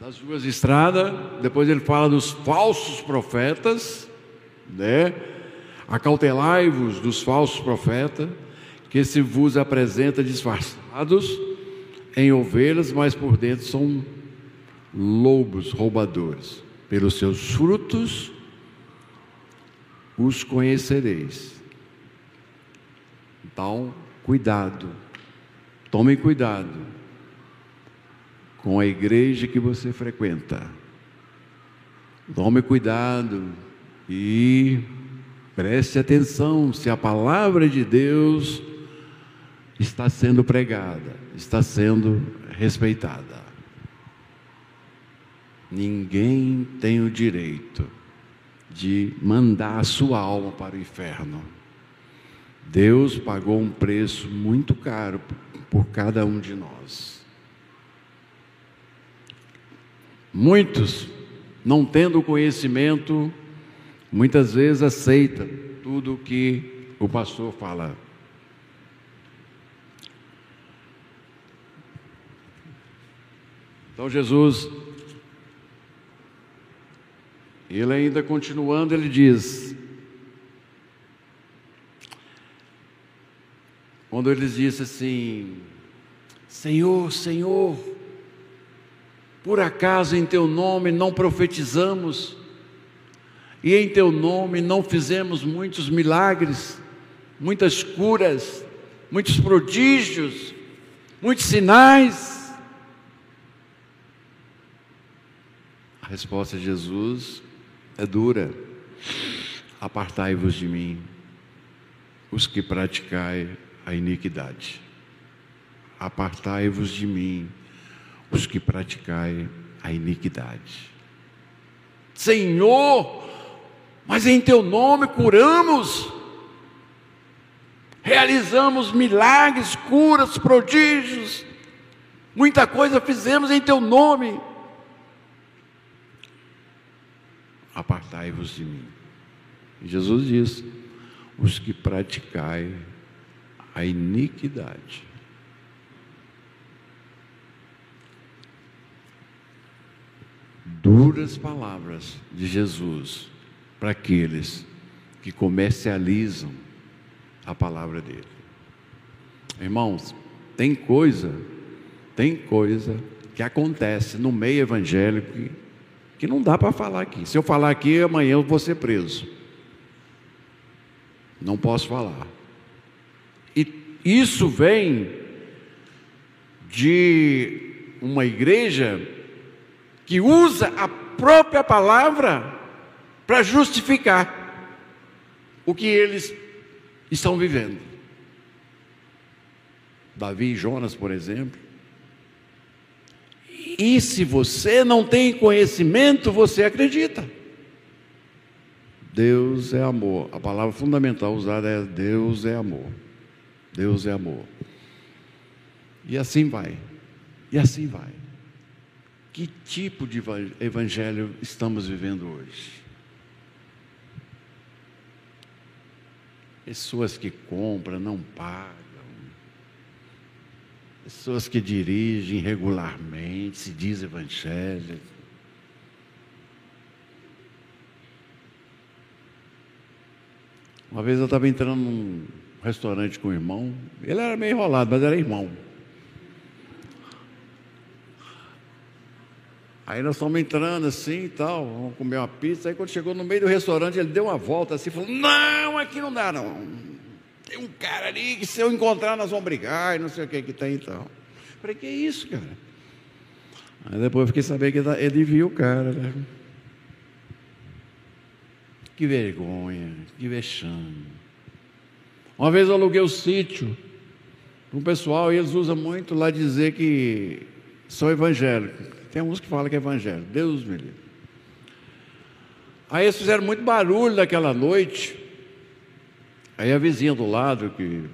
das 0.00 0.20
ruas 0.20 0.42
de 0.42 0.48
estrada, 0.48 1.10
depois 1.42 1.68
ele 1.68 1.80
fala 1.80 2.08
dos 2.08 2.30
falsos 2.30 3.00
profetas, 3.00 4.08
né? 4.68 5.12
Acautelai-vos 5.88 7.00
dos 7.00 7.22
falsos 7.22 7.58
profetas 7.60 8.28
que 8.90 9.04
se 9.04 9.20
vos 9.20 9.56
apresenta 9.56 10.22
disfarçados 10.22 11.38
em 12.16 12.32
ovelhas, 12.32 12.92
mas 12.92 13.14
por 13.14 13.36
dentro 13.36 13.64
são 13.66 14.04
lobos 14.94 15.72
roubadores. 15.72 16.62
Pelos 16.88 17.18
seus 17.18 17.52
frutos 17.52 18.30
os 20.16 20.42
conhecereis. 20.44 21.60
Então, 23.44 23.92
cuidado, 24.24 24.88
tome 25.90 26.16
cuidado 26.16 26.97
com 28.62 28.78
a 28.78 28.86
igreja 28.86 29.46
que 29.46 29.58
você 29.58 29.92
frequenta. 29.92 30.68
Tome 32.34 32.60
cuidado 32.60 33.52
e 34.08 34.80
preste 35.56 35.98
atenção 35.98 36.72
se 36.72 36.90
a 36.90 36.96
palavra 36.96 37.68
de 37.68 37.84
Deus 37.84 38.62
está 39.78 40.08
sendo 40.08 40.44
pregada, 40.44 41.16
está 41.36 41.62
sendo 41.62 42.20
respeitada. 42.50 43.46
Ninguém 45.70 46.66
tem 46.80 47.00
o 47.00 47.10
direito 47.10 47.86
de 48.70 49.14
mandar 49.22 49.78
a 49.78 49.84
sua 49.84 50.18
alma 50.18 50.52
para 50.52 50.76
o 50.76 50.80
inferno. 50.80 51.42
Deus 52.66 53.18
pagou 53.18 53.58
um 53.60 53.70
preço 53.70 54.28
muito 54.28 54.74
caro 54.74 55.20
por 55.70 55.86
cada 55.86 56.24
um 56.24 56.38
de 56.38 56.54
nós. 56.54 57.17
Muitos, 60.40 61.08
não 61.64 61.84
tendo 61.84 62.22
conhecimento, 62.22 63.32
muitas 64.12 64.54
vezes 64.54 64.84
aceitam 64.84 65.48
tudo 65.82 66.14
o 66.14 66.18
que 66.18 66.94
o 66.96 67.08
pastor 67.08 67.52
fala. 67.52 67.98
Então 73.92 74.08
Jesus, 74.08 74.70
ele 77.68 77.92
ainda 77.92 78.22
continuando, 78.22 78.94
ele 78.94 79.08
diz: 79.08 79.74
quando 84.08 84.30
eles 84.30 84.54
disse 84.54 84.82
assim: 84.84 85.56
Senhor, 86.46 87.10
Senhor, 87.10 87.97
por 89.42 89.60
acaso 89.60 90.16
em 90.16 90.26
teu 90.26 90.46
nome 90.46 90.90
não 90.90 91.12
profetizamos, 91.12 92.36
e 93.62 93.74
em 93.74 93.88
teu 93.88 94.12
nome 94.12 94.60
não 94.60 94.82
fizemos 94.82 95.42
muitos 95.42 95.90
milagres, 95.90 96.80
muitas 97.40 97.82
curas, 97.82 98.64
muitos 99.10 99.38
prodígios, 99.40 100.54
muitos 101.20 101.44
sinais? 101.44 102.52
A 106.00 106.06
resposta 106.06 106.56
de 106.56 106.64
Jesus 106.64 107.42
é 107.96 108.06
dura. 108.06 108.50
Apartai-vos 109.80 110.54
de 110.54 110.66
mim, 110.66 111.02
os 112.30 112.46
que 112.46 112.62
praticai 112.62 113.48
a 113.84 113.94
iniquidade. 113.94 114.80
Apartai-vos 115.98 116.90
de 116.90 117.06
mim, 117.06 117.48
os 118.30 118.46
que 118.46 118.60
praticai 118.60 119.48
a 119.82 119.92
iniquidade. 119.92 120.90
Senhor, 122.14 123.24
mas 124.06 124.26
em 124.26 124.40
teu 124.40 124.62
nome 124.62 125.06
curamos, 125.06 126.12
realizamos 128.02 128.92
milagres, 128.92 129.76
curas, 129.76 130.36
prodígios, 130.36 131.44
muita 132.34 132.66
coisa 132.66 133.00
fizemos 133.00 133.50
em 133.50 133.60
teu 133.60 133.80
nome. 133.80 134.40
apartai-vos 137.78 138.56
de 138.56 138.64
mim. 138.64 138.84
E 139.80 139.88
Jesus 139.88 140.26
diz: 140.26 140.64
os 141.38 141.58
que 141.58 141.72
praticai 141.72 142.74
a 143.74 143.84
iniquidade. 143.84 145.04
Duras 150.82 151.36
palavras 151.36 152.16
de 152.32 152.46
Jesus 152.46 153.28
para 153.80 153.90
aqueles 153.90 154.66
que 155.22 155.32
comercializam 155.32 156.50
a 157.44 157.54
palavra 157.54 158.00
dele. 158.00 158.26
Irmãos, 159.60 160.14
tem 160.56 160.74
coisa, 160.74 161.34
tem 162.14 162.36
coisa 162.36 162.98
que 163.34 163.42
acontece 163.42 164.16
no 164.16 164.30
meio 164.30 164.60
evangélico 164.60 165.32
que 166.18 166.26
não 166.26 166.42
dá 166.42 166.58
para 166.58 166.72
falar 166.72 167.02
aqui. 167.02 167.26
Se 167.28 167.38
eu 167.38 167.42
falar 167.42 167.70
aqui, 167.70 168.00
amanhã 168.00 168.32
eu 168.32 168.42
vou 168.42 168.58
ser 168.58 168.74
preso. 168.74 169.28
Não 171.40 171.56
posso 171.56 171.88
falar. 171.88 172.26
E 173.54 173.66
isso 174.04 174.48
vem 174.48 175.10
de 176.68 177.60
uma 178.02 178.24
igreja 178.24 179.00
que 180.08 180.22
usa 180.22 180.68
a 180.68 180.88
própria 180.88 181.62
palavra 181.62 182.58
para 183.26 183.42
justificar 183.42 184.72
o 185.66 185.74
que 185.74 185.86
eles 185.86 186.32
estão 187.10 187.36
vivendo. 187.36 187.78
Davi 190.16 190.52
e 190.52 190.56
Jonas, 190.56 190.94
por 190.94 191.10
exemplo, 191.10 191.60
E 193.78 194.00
se 194.00 194.24
você 194.24 194.82
não 194.82 195.04
tem 195.04 195.34
conhecimento, 195.34 196.32
você 196.32 196.64
acredita. 196.64 197.28
Deus 199.12 199.74
é 199.74 199.82
amor. 199.82 200.30
A 200.32 200.40
palavra 200.40 200.72
fundamental 200.72 201.34
usada 201.34 201.68
é 201.68 201.82
Deus 201.82 202.46
é 202.46 202.54
amor. 202.54 202.86
Deus 203.74 204.06
é 204.06 204.12
amor. 204.12 204.44
E 206.08 206.16
assim 206.16 206.48
vai. 206.48 206.78
E 207.52 207.58
assim 207.58 207.86
vai. 207.86 208.27
Que 209.32 209.46
tipo 209.46 210.06
de 210.06 210.22
evangelho 210.60 211.34
estamos 211.40 211.88
vivendo 211.88 212.28
hoje? 212.28 212.72
Pessoas 216.64 217.16
que 217.16 217.30
compram, 217.30 217.98
não 217.98 218.18
pagam. 218.18 218.74
Pessoas 221.04 221.48
que 221.48 221.60
dirigem 221.60 222.40
regularmente, 222.40 223.56
se 223.56 223.70
diz 223.70 224.02
evangélico. 224.02 225.00
Uma 230.90 231.02
vez 231.02 231.18
eu 231.18 231.26
estava 231.26 231.46
entrando 231.46 231.80
num 231.80 232.26
restaurante 232.62 233.18
com 233.18 233.28
o 233.28 233.32
irmão, 233.32 233.74
ele 234.02 234.20
era 234.20 234.36
meio 234.36 234.52
enrolado, 234.52 234.90
mas 234.90 235.02
era 235.02 235.16
irmão. 235.16 235.50
Aí 239.88 240.02
nós 240.02 240.16
estamos 240.16 240.38
entrando 240.38 240.86
assim 240.86 241.24
e 241.24 241.28
tal, 241.30 241.64
vamos 241.64 241.96
comer 241.96 242.18
uma 242.18 242.28
pizza. 242.28 242.68
Aí 242.68 242.74
quando 242.74 242.90
chegou 242.90 243.14
no 243.14 243.24
meio 243.24 243.40
do 243.40 243.46
restaurante, 243.46 243.98
ele 243.98 244.10
deu 244.10 244.24
uma 244.24 244.36
volta 244.36 244.74
assim 244.74 244.90
e 244.90 244.92
falou: 244.92 245.08
Não, 245.08 245.78
aqui 245.78 245.98
não 245.98 246.12
dá 246.12 246.30
não. 246.30 246.60
Tem 247.48 247.56
um 247.56 247.68
cara 247.78 248.08
ali 248.08 248.36
que 248.36 248.44
se 248.44 248.60
eu 248.60 248.70
encontrar 248.70 249.16
nós 249.16 249.30
vamos 249.30 249.46
brigar 249.46 249.96
e 249.96 249.98
não 249.98 250.10
sei 250.10 250.26
o 250.26 250.28
que 250.28 250.42
que 250.42 250.52
tem 250.52 250.74
então. 250.74 251.06
Falei, 251.62 251.74
que 251.74 251.86
isso, 251.86 252.28
cara? 252.28 252.58
Aí 253.86 253.98
depois 253.98 254.24
eu 254.24 254.26
fiquei 254.26 254.42
sabendo 254.42 254.72
que 254.72 255.02
ele 255.02 255.24
viu 255.24 255.46
o 255.46 255.50
cara, 255.50 255.90
né? 255.90 256.12
Que 258.94 259.06
vergonha, 259.06 259.90
que 260.18 260.28
vexame. 260.28 261.06
Uma 262.36 262.50
vez 262.50 262.68
eu 262.68 262.74
aluguei 262.74 263.00
o 263.00 263.08
sítio 263.08 263.74
para 264.68 264.78
um 264.78 264.82
pessoal 264.82 265.32
e 265.32 265.38
eles 265.38 265.54
usam 265.54 265.74
muito 265.74 266.14
lá 266.14 266.30
dizer 266.30 266.72
que 266.72 267.46
são 267.88 268.10
evangélicos. 268.10 268.97
Tem 269.18 269.26
uns 269.26 269.40
que 269.40 269.48
falam 269.48 269.68
que 269.68 269.74
é 269.74 269.78
evangelho. 269.78 270.22
Deus 270.32 270.62
me 270.62 270.76
livre. 270.76 270.94
Aí 272.88 273.04
eles 273.04 273.18
fizeram 273.18 273.42
muito 273.42 273.64
barulho 273.64 274.14
naquela 274.14 274.54
noite. 274.54 275.18
Aí 276.56 276.72
a 276.72 276.78
vizinha 276.78 277.12
do 277.16 277.28
lado, 277.28 277.68
que 277.70 278.04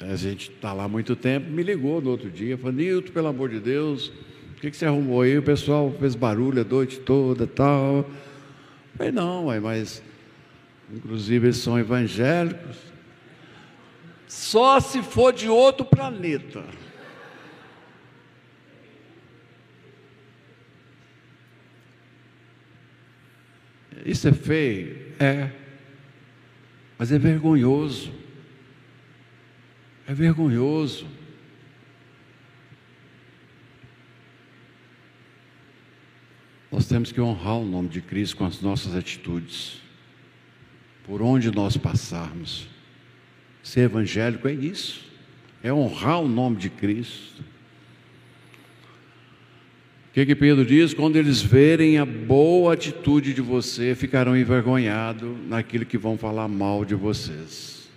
a 0.00 0.16
gente 0.16 0.50
está 0.50 0.72
lá 0.72 0.84
há 0.84 0.88
muito 0.88 1.14
tempo, 1.14 1.50
me 1.50 1.62
ligou 1.62 2.00
no 2.00 2.08
outro 2.08 2.30
dia, 2.30 2.56
falou, 2.56 2.72
Nilton, 2.72 3.12
pelo 3.12 3.26
amor 3.26 3.50
de 3.50 3.60
Deus, 3.60 4.08
o 4.56 4.60
que, 4.62 4.70
que 4.70 4.78
você 4.78 4.86
arrumou 4.86 5.20
aí? 5.20 5.36
O 5.36 5.42
pessoal 5.42 5.94
fez 6.00 6.14
barulho 6.14 6.62
a 6.62 6.64
noite 6.64 7.00
toda 7.00 7.46
tal. 7.46 7.96
Eu 7.96 8.06
falei, 8.96 9.12
não, 9.12 9.60
mas 9.60 10.02
inclusive 10.90 11.48
eles 11.48 11.58
são 11.58 11.78
evangélicos. 11.78 12.78
Só 14.26 14.80
se 14.80 15.02
for 15.02 15.34
de 15.34 15.50
outro 15.50 15.84
planeta. 15.84 16.64
Isso 24.04 24.28
é 24.28 24.32
feio? 24.32 24.96
É. 25.18 25.50
Mas 26.98 27.12
é 27.12 27.18
vergonhoso. 27.18 28.12
É 30.06 30.14
vergonhoso. 30.14 31.06
Nós 36.70 36.86
temos 36.86 37.12
que 37.12 37.20
honrar 37.20 37.58
o 37.58 37.64
nome 37.64 37.88
de 37.88 38.00
Cristo 38.00 38.36
com 38.36 38.44
as 38.44 38.60
nossas 38.60 38.94
atitudes. 38.94 39.80
Por 41.04 41.22
onde 41.22 41.50
nós 41.50 41.76
passarmos. 41.76 42.68
Ser 43.62 43.80
evangélico 43.82 44.48
é 44.48 44.52
isso. 44.52 45.06
É 45.62 45.72
honrar 45.72 46.20
o 46.20 46.28
nome 46.28 46.56
de 46.56 46.70
Cristo 46.70 47.42
que, 50.12 50.26
que 50.26 50.34
Pedro 50.34 50.64
diz? 50.64 50.94
Quando 50.94 51.16
eles 51.16 51.40
verem 51.40 51.98
a 51.98 52.04
boa 52.04 52.74
atitude 52.74 53.32
de 53.32 53.40
você, 53.40 53.94
ficarão 53.94 54.36
envergonhados 54.36 55.30
naquilo 55.48 55.84
que 55.84 55.96
vão 55.96 56.18
falar 56.18 56.48
mal 56.48 56.84
de 56.84 56.94
vocês. 56.94 57.88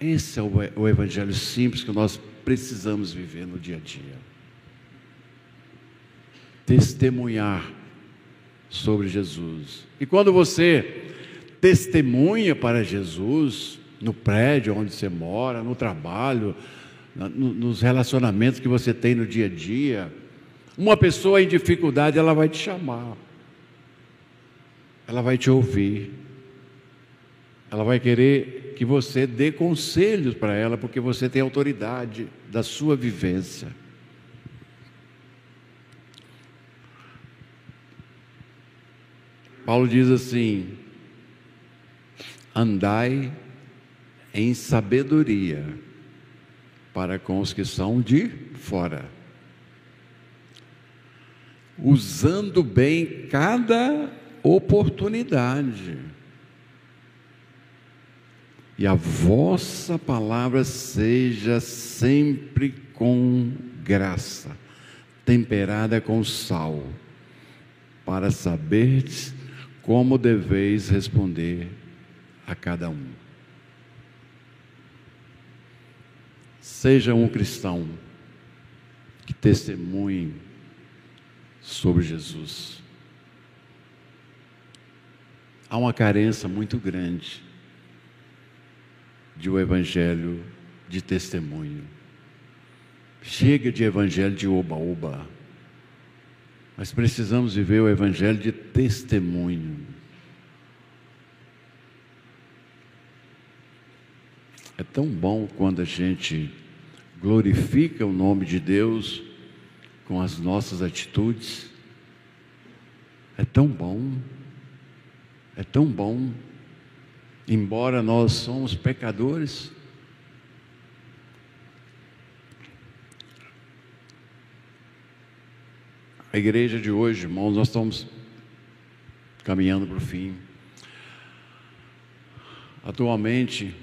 Esse 0.00 0.38
é 0.38 0.42
o 0.42 0.86
evangelho 0.86 1.32
simples 1.32 1.82
que 1.82 1.90
nós 1.90 2.20
precisamos 2.44 3.12
viver 3.12 3.46
no 3.46 3.58
dia 3.58 3.76
a 3.76 3.80
dia. 3.80 4.14
Testemunhar 6.64 7.72
sobre 8.68 9.08
Jesus. 9.08 9.86
E 9.98 10.06
quando 10.06 10.32
você 10.32 11.04
testemunha 11.60 12.54
para 12.54 12.84
Jesus, 12.84 13.80
no 14.00 14.12
prédio 14.12 14.76
onde 14.76 14.92
você 14.92 15.08
mora, 15.08 15.62
no 15.62 15.74
trabalho, 15.74 16.54
nos 17.14 17.80
relacionamentos 17.80 18.60
que 18.60 18.68
você 18.68 18.92
tem 18.92 19.14
no 19.14 19.26
dia 19.26 19.46
a 19.46 19.48
dia, 19.48 20.12
uma 20.76 20.96
pessoa 20.96 21.40
em 21.40 21.48
dificuldade, 21.48 22.18
ela 22.18 22.34
vai 22.34 22.48
te 22.48 22.58
chamar, 22.58 23.16
ela 25.08 25.22
vai 25.22 25.38
te 25.38 25.50
ouvir, 25.50 26.12
ela 27.70 27.82
vai 27.82 27.98
querer 27.98 28.74
que 28.76 28.84
você 28.84 29.26
dê 29.26 29.50
conselhos 29.50 30.34
para 30.34 30.54
ela, 30.54 30.76
porque 30.76 31.00
você 31.00 31.28
tem 31.28 31.40
autoridade 31.40 32.28
da 32.50 32.62
sua 32.62 32.94
vivência. 32.94 33.68
Paulo 39.64 39.88
diz 39.88 40.08
assim: 40.10 40.76
andai 42.54 43.32
em 44.32 44.52
sabedoria 44.52 45.66
para 46.92 47.18
com 47.18 47.40
os 47.40 47.52
que 47.52 47.64
são 47.64 48.00
de 48.00 48.28
fora 48.54 49.15
usando 51.78 52.62
bem 52.62 53.26
cada 53.28 54.10
oportunidade. 54.42 55.98
E 58.78 58.86
a 58.86 58.94
vossa 58.94 59.98
palavra 59.98 60.62
seja 60.64 61.60
sempre 61.60 62.74
com 62.92 63.52
graça, 63.82 64.56
temperada 65.24 66.00
com 66.00 66.22
sal, 66.22 66.84
para 68.04 68.30
saberdes 68.30 69.34
como 69.82 70.18
deveis 70.18 70.88
responder 70.88 71.68
a 72.46 72.54
cada 72.54 72.90
um. 72.90 73.06
Seja 76.60 77.14
um 77.14 77.28
cristão 77.28 77.88
que 79.24 79.32
testemunhe 79.32 80.45
sobre 81.66 82.04
Jesus. 82.04 82.80
Há 85.68 85.76
uma 85.76 85.92
carência 85.92 86.48
muito 86.48 86.78
grande 86.78 87.42
de 89.36 89.50
um 89.50 89.58
evangelho 89.58 90.44
de 90.88 91.02
testemunho. 91.02 91.82
Chega 93.20 93.72
de 93.72 93.82
evangelho 93.82 94.36
de 94.36 94.46
oba-oba. 94.46 95.26
Mas 96.76 96.92
precisamos 96.92 97.56
viver 97.56 97.80
o 97.80 97.88
evangelho 97.88 98.38
de 98.38 98.52
testemunho. 98.52 99.84
É 104.78 104.84
tão 104.84 105.08
bom 105.08 105.48
quando 105.56 105.82
a 105.82 105.84
gente 105.84 106.48
glorifica 107.20 108.06
o 108.06 108.12
nome 108.12 108.46
de 108.46 108.60
Deus 108.60 109.26
com 110.06 110.20
as 110.20 110.38
nossas 110.38 110.82
atitudes. 110.82 111.70
É 113.36 113.44
tão 113.44 113.66
bom, 113.66 114.12
é 115.56 115.62
tão 115.62 115.84
bom, 115.84 116.32
embora 117.46 118.02
nós 118.02 118.32
somos 118.32 118.74
pecadores. 118.74 119.70
A 126.32 126.38
igreja 126.38 126.78
de 126.78 126.90
hoje, 126.90 127.22
irmãos, 127.22 127.54
nós 127.54 127.68
estamos 127.68 128.06
caminhando 129.44 129.86
para 129.86 129.96
o 129.96 130.00
fim. 130.00 130.34
Atualmente, 132.84 133.74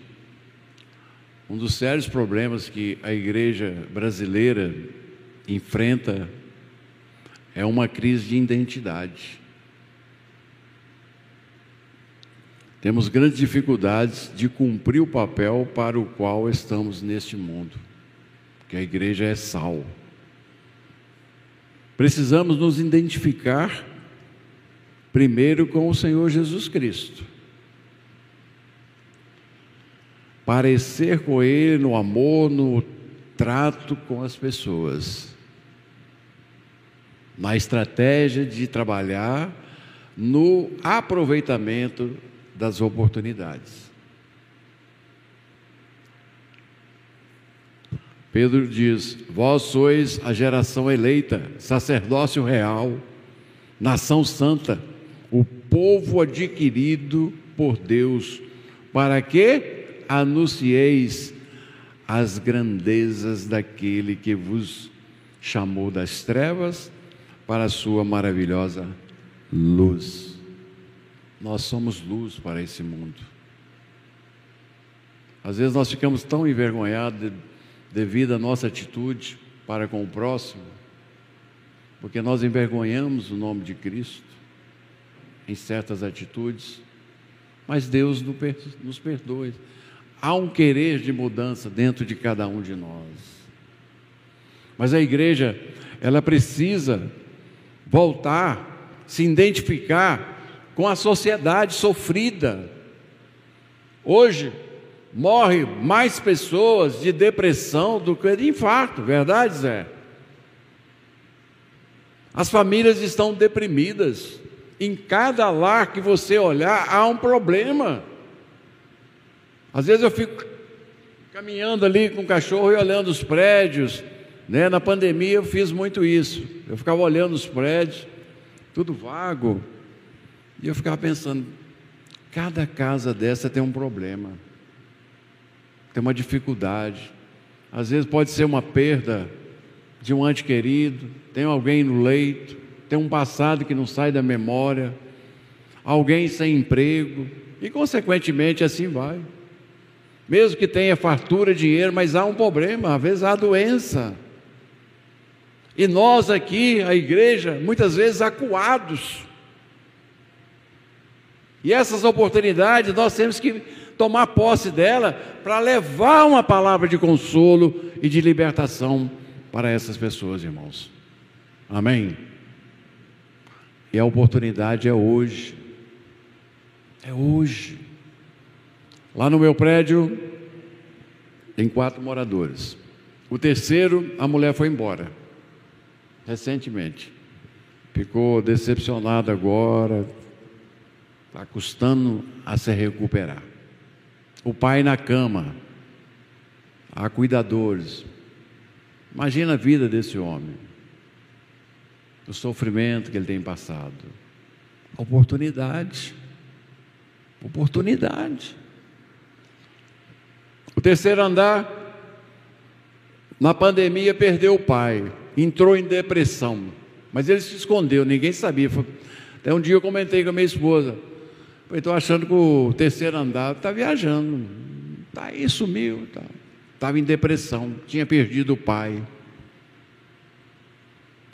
um 1.50 1.58
dos 1.58 1.76
sérios 1.76 2.08
problemas 2.08 2.70
que 2.70 2.98
a 3.04 3.14
igreja 3.14 3.88
brasileira 3.92 4.74
enfrenta 5.48 6.30
é 7.56 7.66
uma 7.66 7.88
crise 7.88 8.28
de 8.30 8.38
identidade. 8.38 9.40
Temos 12.82 13.08
grandes 13.08 13.38
dificuldades 13.38 14.30
de 14.36 14.50
cumprir 14.50 15.02
o 15.02 15.08
papel 15.08 15.70
para 15.74 15.98
o 15.98 16.06
qual 16.06 16.50
estamos 16.50 17.02
neste 17.02 17.38
mundo, 17.38 17.78
que 18.68 18.76
a 18.76 18.82
igreja 18.82 19.26
é 19.26 19.36
sal. 19.36 19.86
precisamos 21.96 22.58
nos 22.58 22.80
identificar 22.80 23.86
primeiro 25.14 25.68
com 25.68 25.88
o 25.88 25.96
Senhor 25.96 26.28
Jesus 26.30 26.68
Cristo. 26.68 27.24
Parecer 30.46 31.20
com 31.20 31.42
Ele 31.42 31.82
no 31.82 31.96
amor, 31.96 32.50
no 32.50 32.84
trato 33.38 33.96
com 33.96 34.24
as 34.24 34.36
pessoas, 34.36 35.33
na 37.38 37.56
estratégia 37.56 38.46
de 38.46 38.68
trabalhar 38.68 39.52
no 40.16 40.70
aproveitamento 40.84 42.16
das 42.56 42.82
oportunidades. 42.82 43.92
Pedro 48.32 48.68
diz: 48.68 49.18
Vós 49.30 49.64
sois 49.64 50.20
a 50.24 50.34
geração 50.34 50.92
eleita, 50.92 51.52
sacerdócio 51.60 52.44
real, 52.44 52.98
nação 53.80 54.24
santa, 54.24 54.80
o 55.32 55.44
povo 55.44 56.22
adquirido 56.22 57.34
por 57.56 57.78
Deus, 57.78 58.42
para 58.92 59.22
que 59.22 60.04
anuncieis 60.08 61.34
as 62.08 62.38
grandezas 62.38 63.46
daquele 63.46 64.16
que 64.16 64.36
vos 64.36 64.92
chamou 65.42 65.90
das 65.90 66.24
trevas 66.24 66.92
para 67.46 67.66
a 67.66 67.70
sua 67.70 68.04
maravilhosa 68.04 68.88
luz. 69.52 70.38
Nós 71.40 71.64
somos 71.64 72.02
luz 72.02 72.40
para 72.40 72.62
esse 72.62 72.82
mundo. 72.82 73.20
Às 75.44 75.58
vezes 75.58 75.76
nós 75.76 75.90
ficamos 75.90 76.24
tão 76.24 76.48
envergonhados 76.48 77.34
devido 77.92 78.34
à 78.34 78.40
nossa 78.40 78.68
atitude 78.68 79.38
para 79.68 79.88
com 79.88 80.02
o 80.04 80.08
próximo, 80.08 80.64
porque 82.00 82.22
nós 82.22 82.44
envergonhamos 82.44 83.30
o 83.30 83.36
nome 83.36 83.62
de 83.62 83.74
Cristo 83.74 84.24
em 85.48 85.56
certas 85.56 86.02
atitudes, 86.02 86.82
mas 87.68 87.88
Deus 87.88 88.24
nos 88.82 89.00
perdoe. 89.00 89.54
Há 90.22 90.34
um 90.34 90.48
querer 90.48 91.00
de 91.00 91.12
mudança 91.12 91.70
dentro 91.70 92.06
de 92.06 92.16
cada 92.16 92.48
um 92.48 92.62
de 92.62 92.76
nós. 92.76 93.44
Mas 94.78 94.94
a 94.94 95.02
igreja, 95.02 95.60
ela 96.02 96.22
precisa 96.22 97.12
voltar, 97.94 99.04
se 99.06 99.24
identificar 99.24 100.42
com 100.74 100.88
a 100.88 100.96
sociedade 100.96 101.76
sofrida. 101.76 102.68
Hoje, 104.04 104.52
morre 105.14 105.64
mais 105.64 106.20
pessoas 106.20 107.02
de 107.02 107.12
depressão 107.12 108.00
do 108.00 108.16
que 108.16 108.36
de 108.36 108.50
infarto, 108.50 109.04
verdade, 109.04 109.54
Zé? 109.54 109.86
As 112.34 112.50
famílias 112.50 113.00
estão 113.00 113.32
deprimidas. 113.32 114.42
Em 114.80 114.96
cada 114.96 115.52
lar 115.52 115.94
que 115.94 116.02
você 116.02 116.40
olhar, 116.40 116.88
há 116.90 117.06
um 117.06 117.16
problema. 117.16 118.04
Às 119.72 119.86
vezes 119.86 120.02
eu 120.02 120.10
fico 120.10 120.44
caminhando 121.32 121.86
ali 121.86 122.10
com 122.10 122.24
o 122.24 122.28
cachorro 122.28 122.72
e 122.72 122.76
olhando 122.76 123.10
os 123.10 123.24
prédios. 123.24 124.04
Né? 124.48 124.70
Na 124.70 124.80
pandemia 124.80 125.34
eu 125.34 125.44
fiz 125.44 125.72
muito 125.72 126.04
isso. 126.04 126.44
Eu 126.68 126.78
ficava 126.78 127.02
olhando 127.02 127.34
os 127.34 127.46
prédios, 127.46 128.08
tudo 128.74 128.94
vago. 128.94 129.62
E 130.62 130.68
eu 130.68 130.76
ficava 130.76 130.98
pensando, 130.98 131.46
cada 132.32 132.66
casa 132.66 133.14
dessa 133.14 133.50
tem 133.50 133.62
um 133.62 133.72
problema 133.72 134.32
tem 135.94 136.02
uma 136.02 136.14
dificuldade. 136.14 137.12
Às 137.72 137.92
vezes 137.92 138.06
pode 138.06 138.32
ser 138.32 138.44
uma 138.44 138.62
perda 138.62 139.30
de 140.02 140.14
um 140.14 140.28
ente 140.28 140.44
querido, 140.44 141.08
tem 141.34 141.44
alguém 141.44 141.84
no 141.84 142.02
leito, 142.02 142.58
tem 142.90 142.98
um 142.98 143.08
passado 143.08 143.64
que 143.64 143.76
não 143.76 143.86
sai 143.86 144.12
da 144.12 144.22
memória, 144.22 144.94
alguém 145.84 146.28
sem 146.28 146.58
emprego, 146.58 147.28
e 147.62 147.70
consequentemente 147.70 148.64
assim 148.64 148.88
vai. 148.88 149.20
Mesmo 150.28 150.58
que 150.58 150.68
tenha 150.68 150.96
fartura, 150.96 151.54
dinheiro, 151.54 151.94
mas 151.94 152.16
há 152.16 152.26
um 152.26 152.34
problema, 152.34 152.96
às 152.96 153.02
vezes 153.02 153.24
há 153.24 153.36
doença. 153.36 154.16
E 155.78 155.88
nós 155.88 156.30
aqui, 156.30 156.82
a 156.82 156.94
igreja, 156.94 157.60
muitas 157.62 157.96
vezes 157.96 158.22
acuados. 158.22 159.24
E 161.64 161.74
essas 161.74 162.04
oportunidades 162.04 162.94
nós 162.94 163.16
temos 163.16 163.40
que 163.40 163.62
tomar 163.98 164.28
posse 164.28 164.70
dela 164.70 165.14
para 165.44 165.60
levar 165.60 166.26
uma 166.26 166.44
palavra 166.44 166.88
de 166.88 166.98
consolo 166.98 167.92
e 168.02 168.10
de 168.10 168.22
libertação 168.22 169.10
para 169.52 169.70
essas 169.70 169.96
pessoas, 169.98 170.44
irmãos. 170.44 170.92
Amém? 171.70 172.18
E 173.92 173.98
a 173.98 174.06
oportunidade 174.06 174.88
é 174.88 174.94
hoje. 174.94 175.56
É 177.04 177.14
hoje. 177.14 177.80
Lá 179.16 179.30
no 179.30 179.40
meu 179.40 179.54
prédio 179.54 180.18
tem 181.56 181.70
quatro 181.70 182.02
moradores. 182.02 182.78
O 183.30 183.38
terceiro, 183.38 184.14
a 184.18 184.28
mulher 184.28 184.54
foi 184.54 184.68
embora, 184.68 185.12
recentemente. 186.26 187.12
Ficou 187.94 188.42
decepcionada 188.42 189.32
agora, 189.32 190.08
está 191.28 191.46
custando 191.46 192.26
a 192.46 192.58
se 192.58 192.72
recuperar 192.72 193.54
o 194.44 194.54
pai 194.54 194.84
na 194.84 194.98
cama, 194.98 195.56
há 196.92 197.10
cuidadores. 197.10 198.06
Imagina 199.14 199.54
a 199.54 199.58
vida 199.58 199.88
desse 199.88 200.18
homem, 200.18 200.56
o 202.28 202.34
sofrimento 202.34 203.10
que 203.10 203.18
ele 203.18 203.26
tem 203.26 203.42
passado. 203.42 203.94
Oportunidade. 204.98 206.14
Oportunidade. 207.42 208.56
O 210.76 210.82
terceiro 210.82 211.22
andar, 211.22 211.70
na 213.40 213.54
pandemia, 213.54 214.14
perdeu 214.14 214.56
o 214.56 214.60
pai, 214.60 215.12
entrou 215.36 215.76
em 215.76 215.84
depressão, 215.84 216.66
mas 217.12 217.30
ele 217.30 217.42
se 217.42 217.56
escondeu, 217.56 218.06
ninguém 218.06 218.32
sabia. 218.32 218.70
Até 219.36 219.54
um 219.54 219.60
dia 219.60 219.74
eu 219.74 219.82
comentei 219.82 220.24
com 220.24 220.30
a 220.30 220.34
minha 220.34 220.46
esposa. 220.46 220.96
Estou 221.74 221.94
achando 221.94 222.26
que 222.26 222.34
o 222.34 222.74
terceiro 222.78 223.18
andar 223.18 223.56
está 223.56 223.72
viajando. 223.72 224.46
Está 225.10 225.26
aí, 225.26 225.48
sumiu. 225.50 226.04
Estava 226.04 226.28
tá. 226.80 226.98
em 226.98 227.04
depressão, 227.04 227.76
tinha 227.88 228.06
perdido 228.06 228.54
o 228.54 228.58
pai. 228.58 229.02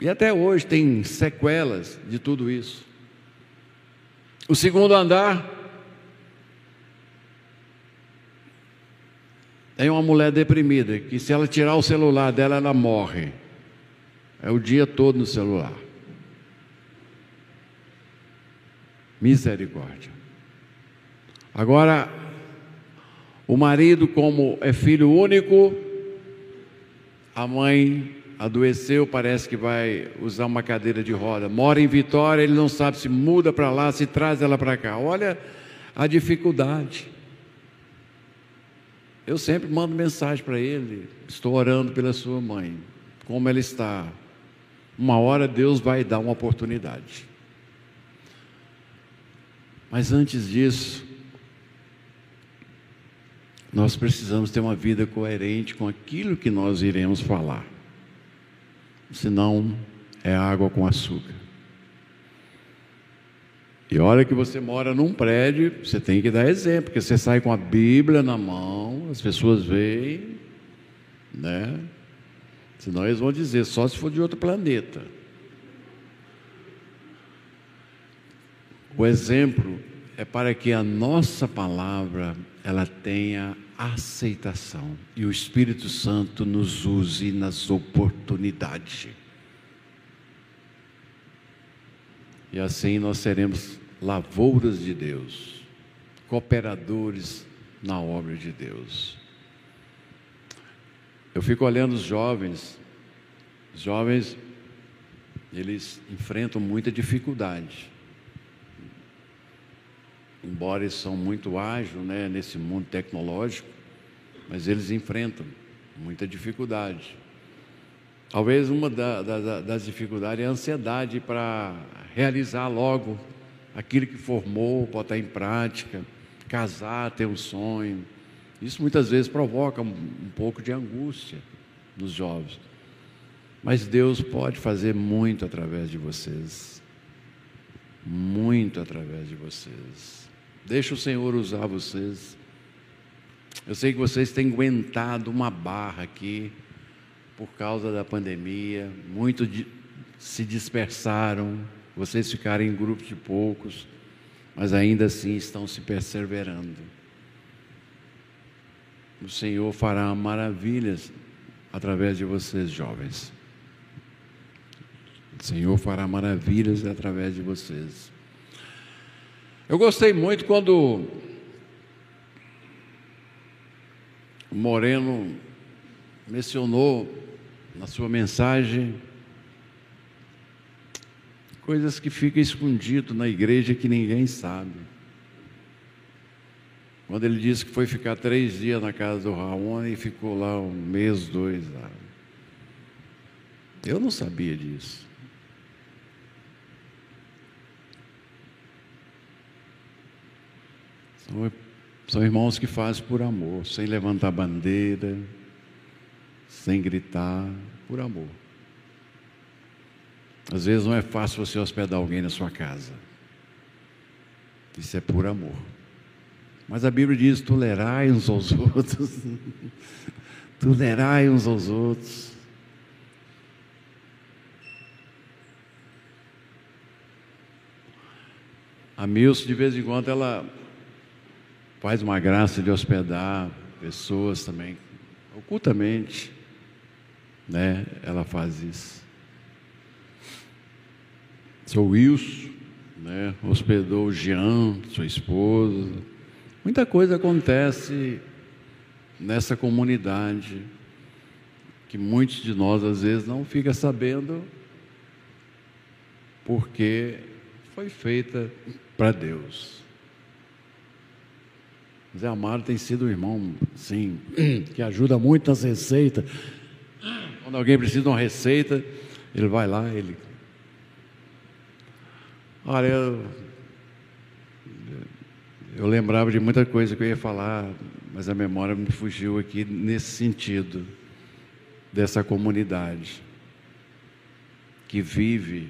E 0.00 0.08
até 0.08 0.32
hoje 0.32 0.66
tem 0.66 1.04
sequelas 1.04 1.98
de 2.08 2.18
tudo 2.18 2.50
isso. 2.50 2.84
O 4.48 4.54
segundo 4.54 4.94
andar 4.94 5.58
tem 9.76 9.90
uma 9.90 10.02
mulher 10.02 10.32
deprimida 10.32 10.98
que 10.98 11.18
se 11.18 11.32
ela 11.32 11.46
tirar 11.46 11.74
o 11.74 11.82
celular 11.82 12.32
dela, 12.32 12.56
ela 12.56 12.74
morre. 12.74 13.32
É 14.42 14.50
o 14.50 14.58
dia 14.58 14.86
todo 14.86 15.18
no 15.18 15.26
celular. 15.26 15.72
Misericórdia. 19.20 20.10
Agora, 21.54 22.08
o 23.46 23.56
marido, 23.56 24.08
como 24.08 24.56
é 24.60 24.72
filho 24.72 25.10
único, 25.10 25.74
a 27.34 27.46
mãe 27.46 28.16
adoeceu, 28.38 29.06
parece 29.06 29.48
que 29.48 29.56
vai 29.56 30.08
usar 30.22 30.46
uma 30.46 30.62
cadeira 30.62 31.02
de 31.02 31.12
roda. 31.12 31.48
Mora 31.48 31.80
em 31.80 31.86
Vitória, 31.86 32.42
ele 32.42 32.54
não 32.54 32.68
sabe 32.68 32.96
se 32.96 33.08
muda 33.08 33.52
para 33.52 33.70
lá, 33.70 33.92
se 33.92 34.06
traz 34.06 34.40
ela 34.40 34.56
para 34.56 34.76
cá. 34.76 34.96
Olha 34.96 35.36
a 35.94 36.06
dificuldade. 36.06 37.08
Eu 39.26 39.36
sempre 39.36 39.68
mando 39.68 39.94
mensagem 39.94 40.42
para 40.42 40.58
ele: 40.58 41.08
estou 41.28 41.54
orando 41.54 41.92
pela 41.92 42.12
sua 42.12 42.40
mãe, 42.40 42.76
como 43.26 43.48
ela 43.48 43.58
está. 43.58 44.06
Uma 45.00 45.18
hora 45.18 45.48
Deus 45.48 45.80
vai 45.80 46.04
dar 46.04 46.18
uma 46.18 46.32
oportunidade. 46.32 47.24
Mas 49.90 50.12
antes 50.12 50.46
disso, 50.46 51.02
nós 53.72 53.96
precisamos 53.96 54.50
ter 54.50 54.60
uma 54.60 54.76
vida 54.76 55.06
coerente 55.06 55.74
com 55.74 55.88
aquilo 55.88 56.36
que 56.36 56.50
nós 56.50 56.82
iremos 56.82 57.18
falar. 57.18 57.64
Senão, 59.10 59.74
é 60.22 60.36
água 60.36 60.68
com 60.68 60.86
açúcar. 60.86 61.34
E 63.90 63.98
olha 63.98 64.22
que 64.22 64.34
você 64.34 64.60
mora 64.60 64.94
num 64.94 65.14
prédio, 65.14 65.82
você 65.82 65.98
tem 65.98 66.20
que 66.20 66.30
dar 66.30 66.46
exemplo, 66.46 66.84
porque 66.84 67.00
você 67.00 67.16
sai 67.16 67.40
com 67.40 67.50
a 67.50 67.56
Bíblia 67.56 68.22
na 68.22 68.36
mão, 68.36 69.08
as 69.10 69.22
pessoas 69.22 69.64
veem, 69.64 70.36
né? 71.32 71.80
Senão 72.80 73.06
eles 73.06 73.20
vão 73.20 73.30
dizer, 73.30 73.64
só 73.66 73.86
se 73.86 73.96
for 73.96 74.10
de 74.10 74.22
outro 74.22 74.38
planeta. 74.38 75.02
O 78.96 79.06
exemplo 79.06 79.78
é 80.16 80.24
para 80.24 80.54
que 80.54 80.72
a 80.72 80.82
nossa 80.82 81.46
palavra 81.46 82.34
ela 82.64 82.86
tenha 82.86 83.54
aceitação 83.76 84.96
e 85.14 85.26
o 85.26 85.30
Espírito 85.30 85.90
Santo 85.90 86.46
nos 86.46 86.86
use 86.86 87.30
nas 87.30 87.70
oportunidades. 87.70 89.08
E 92.50 92.58
assim 92.58 92.98
nós 92.98 93.18
seremos 93.18 93.78
lavouras 94.00 94.80
de 94.80 94.94
Deus, 94.94 95.62
cooperadores 96.28 97.46
na 97.82 98.00
obra 98.00 98.36
de 98.36 98.50
Deus. 98.50 99.19
Eu 101.34 101.42
fico 101.42 101.64
olhando 101.64 101.92
os 101.92 102.00
jovens, 102.02 102.78
os 103.74 103.80
jovens, 103.80 104.36
eles 105.52 106.00
enfrentam 106.10 106.60
muita 106.60 106.90
dificuldade. 106.90 107.88
Embora 110.42 110.82
eles 110.82 110.94
são 110.94 111.16
muito 111.16 111.58
ágeis 111.58 111.94
né, 112.04 112.28
nesse 112.28 112.58
mundo 112.58 112.86
tecnológico, 112.90 113.68
mas 114.48 114.66
eles 114.66 114.90
enfrentam 114.90 115.46
muita 115.96 116.26
dificuldade. 116.26 117.14
Talvez 118.30 118.70
uma 118.70 118.88
da, 118.88 119.22
da, 119.22 119.60
das 119.60 119.84
dificuldades 119.84 120.44
é 120.44 120.46
a 120.46 120.50
ansiedade 120.50 121.20
para 121.20 121.74
realizar 122.14 122.68
logo 122.68 123.18
aquilo 123.74 124.06
que 124.06 124.16
formou, 124.16 124.86
botar 124.86 125.18
em 125.18 125.24
prática, 125.24 126.00
casar, 126.48 127.10
ter 127.12 127.26
um 127.26 127.36
sonho. 127.36 128.04
Isso 128.60 128.82
muitas 128.82 129.08
vezes 129.08 129.28
provoca 129.28 129.80
um, 129.80 129.94
pouco 130.36 130.60
de 130.60 130.72
angústia 130.72 131.38
nos 131.96 132.12
jovens. 132.12 132.60
Mas 133.62 133.86
Deus 133.86 134.20
pode 134.20 134.58
fazer 134.58 134.94
muito 134.94 135.44
através 135.44 135.90
de 135.90 135.98
vocês. 135.98 136.82
Muito 138.04 138.80
através 138.80 139.28
de 139.28 139.34
vocês. 139.34 140.28
Deixa 140.66 140.94
o 140.94 140.96
Senhor 140.96 141.34
usar 141.34 141.66
vocês. 141.66 142.36
Eu 143.66 143.74
sei 143.74 143.92
que 143.92 143.98
vocês 143.98 144.32
têm 144.32 144.50
aguentado 144.52 145.30
uma 145.30 145.50
barra 145.50 146.02
aqui 146.02 146.52
por 147.36 147.48
causa 147.52 147.90
da 147.90 148.04
pandemia, 148.04 148.90
muitos 149.08 149.48
se 150.18 150.44
dispersaram, 150.44 151.58
vocês 151.96 152.30
ficaram 152.30 152.62
em 152.62 152.74
grupos 152.74 153.08
de 153.08 153.16
poucos, 153.16 153.88
mas 154.54 154.74
ainda 154.74 155.06
assim 155.06 155.36
estão 155.36 155.66
se 155.66 155.80
perseverando. 155.80 156.99
O 159.22 159.28
Senhor 159.28 159.72
fará 159.72 160.14
maravilhas 160.14 161.12
através 161.72 162.16
de 162.18 162.24
vocês, 162.24 162.70
jovens. 162.70 163.32
O 165.38 165.42
Senhor 165.42 165.76
fará 165.78 166.06
maravilhas 166.08 166.86
através 166.86 167.34
de 167.34 167.42
vocês. 167.42 168.10
Eu 169.68 169.78
gostei 169.78 170.12
muito 170.12 170.44
quando 170.44 171.06
Moreno 174.50 175.36
mencionou 176.26 177.08
na 177.74 177.86
sua 177.86 178.08
mensagem 178.08 179.00
coisas 181.62 182.00
que 182.00 182.10
ficam 182.10 182.42
escondido 182.42 183.14
na 183.14 183.28
igreja 183.28 183.74
que 183.74 183.88
ninguém 183.88 184.26
sabe. 184.26 184.72
Quando 187.10 187.24
ele 187.24 187.40
disse 187.40 187.66
que 187.66 187.72
foi 187.72 187.88
ficar 187.88 188.14
três 188.14 188.60
dias 188.60 188.80
na 188.80 188.92
casa 188.92 189.24
do 189.24 189.34
Raon 189.34 189.84
e 189.84 189.96
ficou 189.96 190.38
lá 190.38 190.60
um 190.60 190.70
mês, 190.70 191.26
dois 191.26 191.68
lá. 191.68 191.90
Eu 193.84 193.98
não 193.98 194.12
sabia 194.12 194.56
disso. 194.56 195.04
São, 201.16 201.52
são 202.06 202.22
irmãos 202.22 202.60
que 202.60 202.68
fazem 202.68 203.02
por 203.02 203.22
amor, 203.22 203.66
sem 203.66 203.86
levantar 203.86 204.30
bandeira, 204.30 205.18
sem 206.46 206.80
gritar, 206.80 207.50
por 207.88 207.98
amor. 207.98 208.28
Às 210.52 210.66
vezes 210.66 210.86
não 210.86 210.94
é 210.94 211.02
fácil 211.02 211.44
você 211.44 211.58
hospedar 211.58 211.98
alguém 211.98 212.22
na 212.22 212.30
sua 212.30 212.52
casa. 212.52 212.92
Isso 214.78 214.96
é 214.96 215.00
por 215.00 215.26
amor. 215.26 215.69
Mas 216.70 216.84
a 216.84 216.90
Bíblia 216.90 217.18
diz: 217.18 217.42
tolerai 217.42 218.10
uns 218.10 218.30
aos 218.30 218.50
outros. 218.74 219.20
tolerai 220.58 221.28
uns 221.28 221.46
aos 221.46 221.68
outros. 221.68 222.30
A 228.96 229.06
Milce, 229.06 229.46
de 229.46 229.54
vez 229.54 229.76
em 229.76 229.82
quando, 229.82 230.08
ela 230.08 230.48
faz 231.80 232.00
uma 232.00 232.18
graça 232.18 232.62
de 232.62 232.70
hospedar 232.70 233.50
pessoas 233.80 234.44
também, 234.44 234.78
ocultamente 235.36 236.32
né? 237.50 237.84
Ela 238.02 238.24
faz 238.24 238.62
isso. 238.62 239.02
Seu 241.66 241.84
Wilson, 241.84 242.50
né? 242.98 243.34
Hospedou 243.42 244.06
o 244.06 244.12
Jean, 244.12 244.78
sua 244.88 245.04
esposa. 245.04 245.90
Muita 246.64 246.84
coisa 246.84 247.16
acontece 247.16 248.20
nessa 249.18 249.56
comunidade 249.56 250.62
que 251.88 251.96
muitos 251.96 252.42
de 252.42 252.54
nós 252.54 252.84
às 252.84 253.02
vezes 253.02 253.26
não 253.26 253.44
fica 253.44 253.72
sabendo 253.72 254.44
porque 256.44 257.18
foi 257.74 257.88
feita 257.88 258.50
para 258.96 259.12
Deus. 259.12 259.80
Zé 262.18 262.26
Amaro 262.26 262.62
tem 262.62 262.76
sido 262.76 263.06
um 263.06 263.08
irmão, 263.08 263.54
sim, 263.74 264.18
que 264.74 264.82
ajuda 264.82 265.18
muito 265.18 265.48
nas 265.48 265.62
receitas. 265.62 266.24
Quando 267.42 267.56
alguém 267.56 267.78
precisa 267.78 268.02
de 268.02 268.08
uma 268.08 268.18
receita, 268.18 268.84
ele 269.34 269.48
vai 269.48 269.66
lá, 269.66 269.88
ele. 269.88 270.16
Olha, 272.64 272.86
eu, 272.88 273.24
eu 275.76 275.86
lembrava 275.86 276.30
de 276.30 276.40
muita 276.40 276.66
coisa 276.66 276.96
que 276.96 277.02
eu 277.02 277.08
ia 277.08 277.16
falar, 277.16 277.70
mas 278.12 278.28
a 278.28 278.34
memória 278.34 278.74
me 278.74 278.90
fugiu 278.90 279.38
aqui 279.38 279.64
nesse 279.64 280.12
sentido, 280.12 280.86
dessa 281.92 282.22
comunidade 282.24 283.22
que 284.88 285.00
vive 285.00 285.68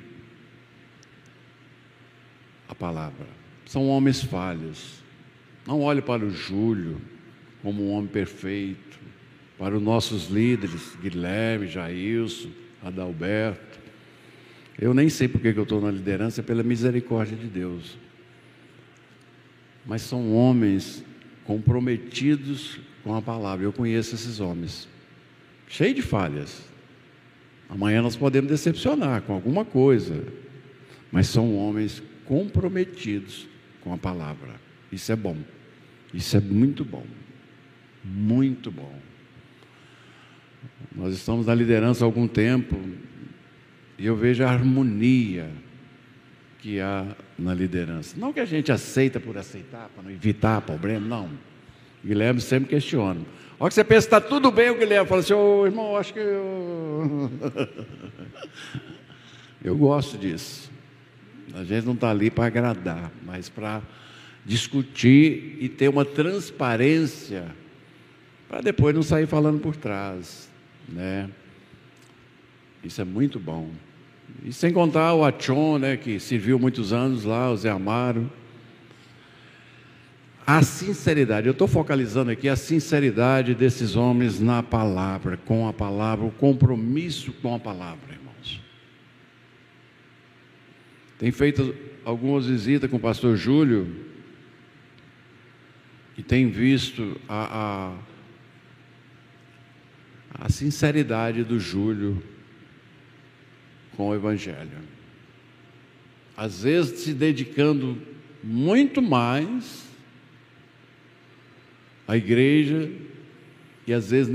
a 2.69 2.75
palavra. 2.75 3.27
São 3.67 3.89
homens 3.89 4.23
falhos. 4.23 5.03
Não 5.67 5.81
olhe 5.83 6.01
para 6.01 6.25
o 6.25 6.31
Júlio 6.31 7.01
como 7.63 7.87
um 7.87 7.93
homem 7.93 8.09
perfeito 8.09 8.99
para 9.61 9.77
os 9.77 9.83
nossos 9.83 10.31
líderes, 10.31 10.97
Guilherme, 11.03 11.67
Jailson, 11.67 12.49
Adalberto. 12.83 13.79
Eu 14.79 14.95
nem 14.95 15.11
sei 15.11 15.29
porque 15.29 15.53
que 15.53 15.59
eu 15.59 15.65
estou 15.65 15.83
na 15.83 15.91
liderança, 15.91 16.41
é 16.41 16.43
pela 16.43 16.63
misericórdia 16.63 17.37
de 17.37 17.47
Deus. 17.47 17.99
Mas 19.87 20.03
são 20.03 20.33
homens 20.35 21.05
comprometidos 21.45 22.79
com 23.03 23.15
a 23.15 23.23
palavra. 23.23 23.65
Eu 23.65 23.73
conheço 23.73 24.15
esses 24.15 24.41
homens, 24.41 24.89
cheio 25.69 25.95
de 25.95 26.03
falhas. 26.03 26.63
Amanhã 27.69 28.03
nós 28.03 28.17
podemos 28.17 28.51
decepcionar 28.51 29.23
com 29.23 29.33
alguma 29.33 29.65
coisa, 29.65 30.25
mas 31.11 31.29
são 31.29 31.57
homens 31.57 32.03
comprometidos 32.25 33.49
com 33.81 33.93
a 33.93 33.99
palavra. 33.99 34.55
Isso 34.91 35.11
é 35.13 35.17
bom. 35.17 35.37
Isso 36.13 36.37
é 36.37 36.41
muito 36.41 36.85
bom. 36.85 37.05
Muito 38.05 38.71
bom. 38.71 38.99
Nós 40.95 41.15
estamos 41.15 41.47
na 41.47 41.55
liderança 41.55 42.05
há 42.05 42.07
algum 42.07 42.27
tempo 42.27 42.77
e 43.99 44.07
eu 44.07 44.17
vejo 44.17 44.43
a 44.43 44.51
harmonia 44.51 45.51
que 46.61 46.81
há 46.81 47.07
na 47.39 47.55
liderança. 47.55 48.17
Não 48.19 48.33
que 48.33 48.41
a 48.41 48.45
gente 48.45 48.71
aceita 48.71 49.19
por 49.19 49.37
aceitar, 49.37 49.89
para 49.95 50.03
não 50.03 50.11
evitar 50.11 50.61
problema, 50.61 51.07
não. 51.07 51.27
O 52.05 52.07
Guilherme 52.07 52.41
sempre 52.41 52.69
questiona. 52.69 53.21
Olha 53.59 53.69
que 53.69 53.75
você 53.75 53.85
pensa 53.85 54.09
que 54.09 54.15
está 54.15 54.21
tudo 54.21 54.51
bem, 54.51 54.71
o 54.71 54.79
Guilherme 54.79 55.09
fala 55.09 55.21
assim, 55.21 55.33
ô 55.33 55.61
oh, 55.61 55.67
irmão, 55.67 55.97
acho 55.97 56.13
que 56.13 56.19
eu. 56.19 57.31
eu 59.63 59.77
gosto 59.77 60.17
disso. 60.17 60.71
A 61.55 61.65
gente 61.65 61.85
não 61.85 61.95
está 61.95 62.11
ali 62.11 62.31
para 62.31 62.47
agradar, 62.47 63.11
mas 63.25 63.49
para 63.49 63.83
discutir 64.45 65.59
e 65.61 65.69
ter 65.69 65.89
uma 65.89 66.05
transparência, 66.05 67.47
para 68.49 68.61
depois 68.61 68.95
não 68.95 69.03
sair 69.03 69.27
falando 69.27 69.61
por 69.61 69.77
trás 69.77 70.51
né? 70.91 71.31
Isso 72.83 73.01
é 73.01 73.05
muito 73.05 73.39
bom. 73.39 73.71
E 74.45 74.53
sem 74.53 74.73
contar 74.73 75.15
o 75.15 75.25
Achon, 75.25 75.79
né, 75.79 75.97
que 75.97 76.19
serviu 76.19 76.59
muitos 76.59 76.93
anos 76.93 77.25
lá, 77.25 77.51
o 77.51 77.57
Zé 77.57 77.71
Amaro. 77.71 78.31
A 80.47 80.63
sinceridade, 80.63 81.47
eu 81.47 81.53
estou 81.53 81.69
focalizando 81.69 82.31
aqui 82.31 82.49
a 82.49 82.57
sinceridade 82.57 83.55
desses 83.55 83.95
homens 83.95 84.41
na 84.41 84.63
palavra, 84.63 85.37
com 85.37 85.69
a 85.69 85.73
palavra, 85.73 86.25
o 86.25 86.31
compromisso 86.31 87.33
com 87.35 87.55
a 87.55 87.59
palavra, 87.59 88.15
irmãos. 88.15 88.61
Tem 91.19 91.31
feito 91.31 91.75
algumas 92.05 92.47
visitas 92.47 92.91
com 92.91 92.97
o 92.97 93.01
pastor 93.01 93.37
Júlio 93.37 93.95
e 96.17 96.23
tem 96.23 96.49
visto 96.51 97.21
a, 97.29 97.93
a 97.95 98.11
a 100.41 100.49
sinceridade 100.49 101.45
do 101.45 101.61
Júlio 101.61 102.23
com 104.01 104.09
o 104.09 104.15
Evangelho. 104.15 104.71
às 106.35 106.63
vezes 106.63 107.01
se 107.01 107.13
dedicando 107.13 107.99
muito 108.43 109.03
mais 109.03 109.85
à 112.09 112.17
igreja 112.17 112.91
e 113.87 113.93
às 113.93 114.11
vezes 114.11 114.33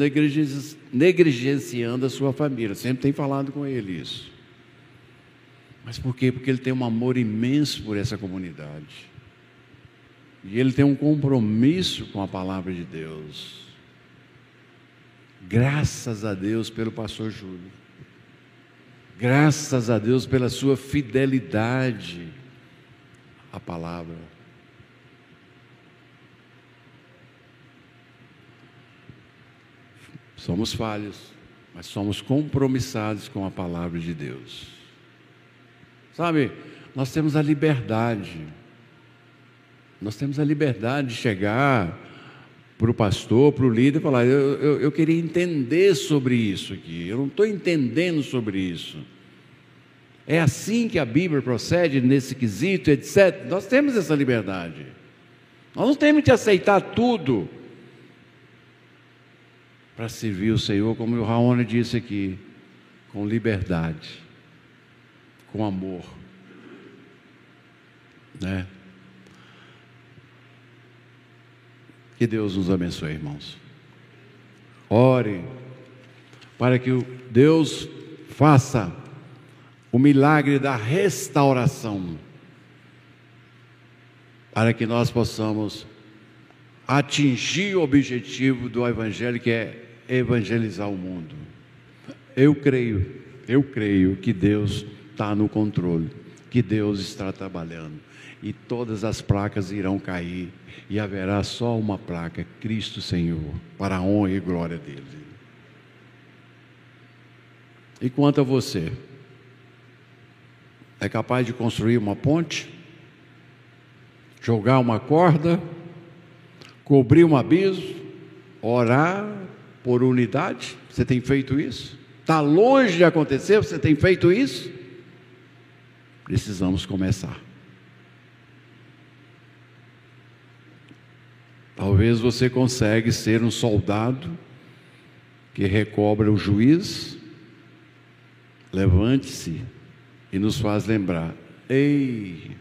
negligenciando 0.93 2.05
a 2.05 2.09
sua 2.11 2.32
família. 2.32 2.76
Sempre 2.76 3.01
tem 3.01 3.11
falado 3.11 3.51
com 3.51 3.66
ele 3.66 3.99
isso. 3.99 4.32
Mas 5.84 5.97
por 5.97 6.16
quê? 6.16 6.32
Porque 6.32 6.47
ele 6.47 6.59
tem 6.59 6.72
um 6.72 6.86
amor 6.86 7.18
imenso 7.18 7.82
por 7.82 7.97
essa 7.97 8.20
comunidade. 8.20 9.09
E 10.43 10.59
ele 10.59 10.74
tem 10.74 10.86
um 10.86 10.95
compromisso 10.95 12.05
com 12.11 12.22
a 12.22 12.28
palavra 12.28 12.72
de 12.72 12.84
Deus. 12.84 13.66
Graças 15.41 16.24
a 16.24 16.36
Deus 16.36 16.70
pelo 16.70 16.91
pastor 16.91 17.32
Júlio. 17.32 17.85
Graças 19.18 19.89
a 19.89 19.97
Deus 19.97 20.26
pela 20.26 20.49
sua 20.49 20.76
fidelidade 20.76 22.28
à 23.51 23.59
palavra. 23.59 24.18
Somos 30.36 30.74
falhos, 30.74 31.34
mas 31.74 31.86
somos 31.86 32.22
compromissados 32.22 33.28
com 33.30 33.45
a 33.45 33.51
palavra 33.51 33.99
de 33.99 34.13
Deus. 34.13 34.68
Sabe, 36.13 36.51
nós 36.93 37.11
temos 37.11 37.36
a 37.36 37.41
liberdade, 37.41 38.45
nós 40.01 40.16
temos 40.18 40.39
a 40.39 40.43
liberdade 40.43 41.07
de 41.09 41.16
chegar 41.16 41.97
para 42.78 42.91
o 42.91 42.93
pastor, 42.93 43.53
para 43.53 43.65
o 43.65 43.69
líder, 43.69 44.01
falar: 44.01 44.26
eu, 44.26 44.53
eu, 44.61 44.82
eu 44.82 44.91
queria 44.91 45.19
entender 45.19 45.95
sobre 45.95 46.36
isso 46.36 46.73
aqui, 46.73 47.07
eu 47.07 47.17
não 47.17 47.28
estou 47.28 47.45
entendendo 47.45 48.21
sobre 48.21 48.59
isso. 48.59 48.97
É 50.28 50.39
assim 50.39 50.88
que 50.88 50.97
a 50.97 51.05
Bíblia 51.05 51.41
procede 51.41 52.01
nesse 52.01 52.34
quesito, 52.34 52.89
etc. 52.89 53.45
Nós 53.47 53.67
temos 53.67 53.95
essa 53.95 54.15
liberdade. 54.15 54.88
Nós 55.76 55.88
não 55.88 55.95
temos 55.95 56.23
que 56.23 56.32
aceitar 56.32 56.82
tudo 56.82 57.47
para 59.95 60.09
servir 60.09 60.51
o 60.51 60.57
Senhor, 60.57 60.95
como 60.95 61.15
o 61.15 61.23
Raoni 61.23 61.63
disse 61.63 61.95
aqui, 61.95 62.38
com 63.13 63.26
liberdade, 63.26 64.19
com 65.51 65.63
amor. 65.63 66.03
Né? 68.41 68.65
Que 72.18 72.26
Deus 72.26 72.55
nos 72.55 72.70
abençoe, 72.70 73.13
irmãos. 73.13 73.57
Ore 74.89 75.43
para 76.57 76.80
que 76.80 76.91
Deus 77.30 77.88
faça 78.30 78.93
o 79.91 79.99
milagre 79.99 80.59
da 80.59 80.76
restauração, 80.76 82.18
para 84.53 84.74
que 84.74 84.86
nós 84.86 85.11
possamos 85.11 85.86
atingir 86.88 87.76
o 87.76 87.82
objetivo 87.82 88.70
do 88.70 88.88
Evangelho, 88.88 89.39
que 89.39 89.49
é 89.49 89.84
evangelizar 90.07 90.89
o 90.89 90.97
mundo. 90.97 91.36
Eu 92.36 92.55
creio, 92.55 93.24
eu 93.47 93.63
creio 93.63 94.16
que 94.18 94.32
Deus 94.32 94.86
está 95.11 95.34
no 95.34 95.49
controle, 95.49 96.09
que 96.49 96.61
Deus 96.61 96.99
está 96.99 97.32
trabalhando 97.32 98.05
e 98.46 98.54
todas 98.54 99.04
as 99.04 99.24
placas 99.24 99.72
irão 99.72 99.98
cair 99.98 100.54
e 100.88 101.00
haverá 101.00 101.41
só 101.41 101.76
uma 101.76 101.98
placa, 101.98 102.46
Cristo 102.62 103.02
Senhor, 103.02 103.56
para 103.76 103.96
a 103.96 104.02
honra 104.04 104.34
e 104.34 104.39
glória 104.39 104.78
dele. 104.78 105.02
E 108.00 108.08
quanto 108.08 108.41
a 108.41 108.43
você, 108.43 108.91
é 111.00 111.10
capaz 111.10 111.48
de 111.48 111.54
construir 111.54 111.98
uma 111.98 112.16
ponte? 112.16 112.72
Jogar 114.39 114.78
uma 114.78 115.00
corda? 115.00 115.60
Cobrir 116.84 117.24
um 117.24 117.36
abismo? 117.36 117.96
Orar 118.62 119.28
por 119.84 120.04
unidade? 120.04 120.78
Você 120.88 121.04
tem 121.04 121.20
feito 121.20 121.60
isso? 121.60 121.98
Está 122.22 122.41
longe 122.41 122.96
de 122.96 123.04
acontecer? 123.04 123.58
Você 123.58 123.80
tem 123.80 123.96
feito 123.96 124.32
isso? 124.32 124.72
Precisamos 126.26 126.86
começar. 126.86 127.45
Talvez 131.76 132.19
você 132.19 132.49
consegue 132.49 133.11
ser 133.11 133.43
um 133.43 133.51
soldado 133.51 134.38
que 135.53 135.65
recobra 135.65 136.32
o 136.32 136.38
juiz. 136.38 137.17
Levante-se 138.71 139.61
e 140.32 140.39
nos 140.39 140.59
faz 140.59 140.86
lembrar: 140.86 141.34
ei, 141.69 142.55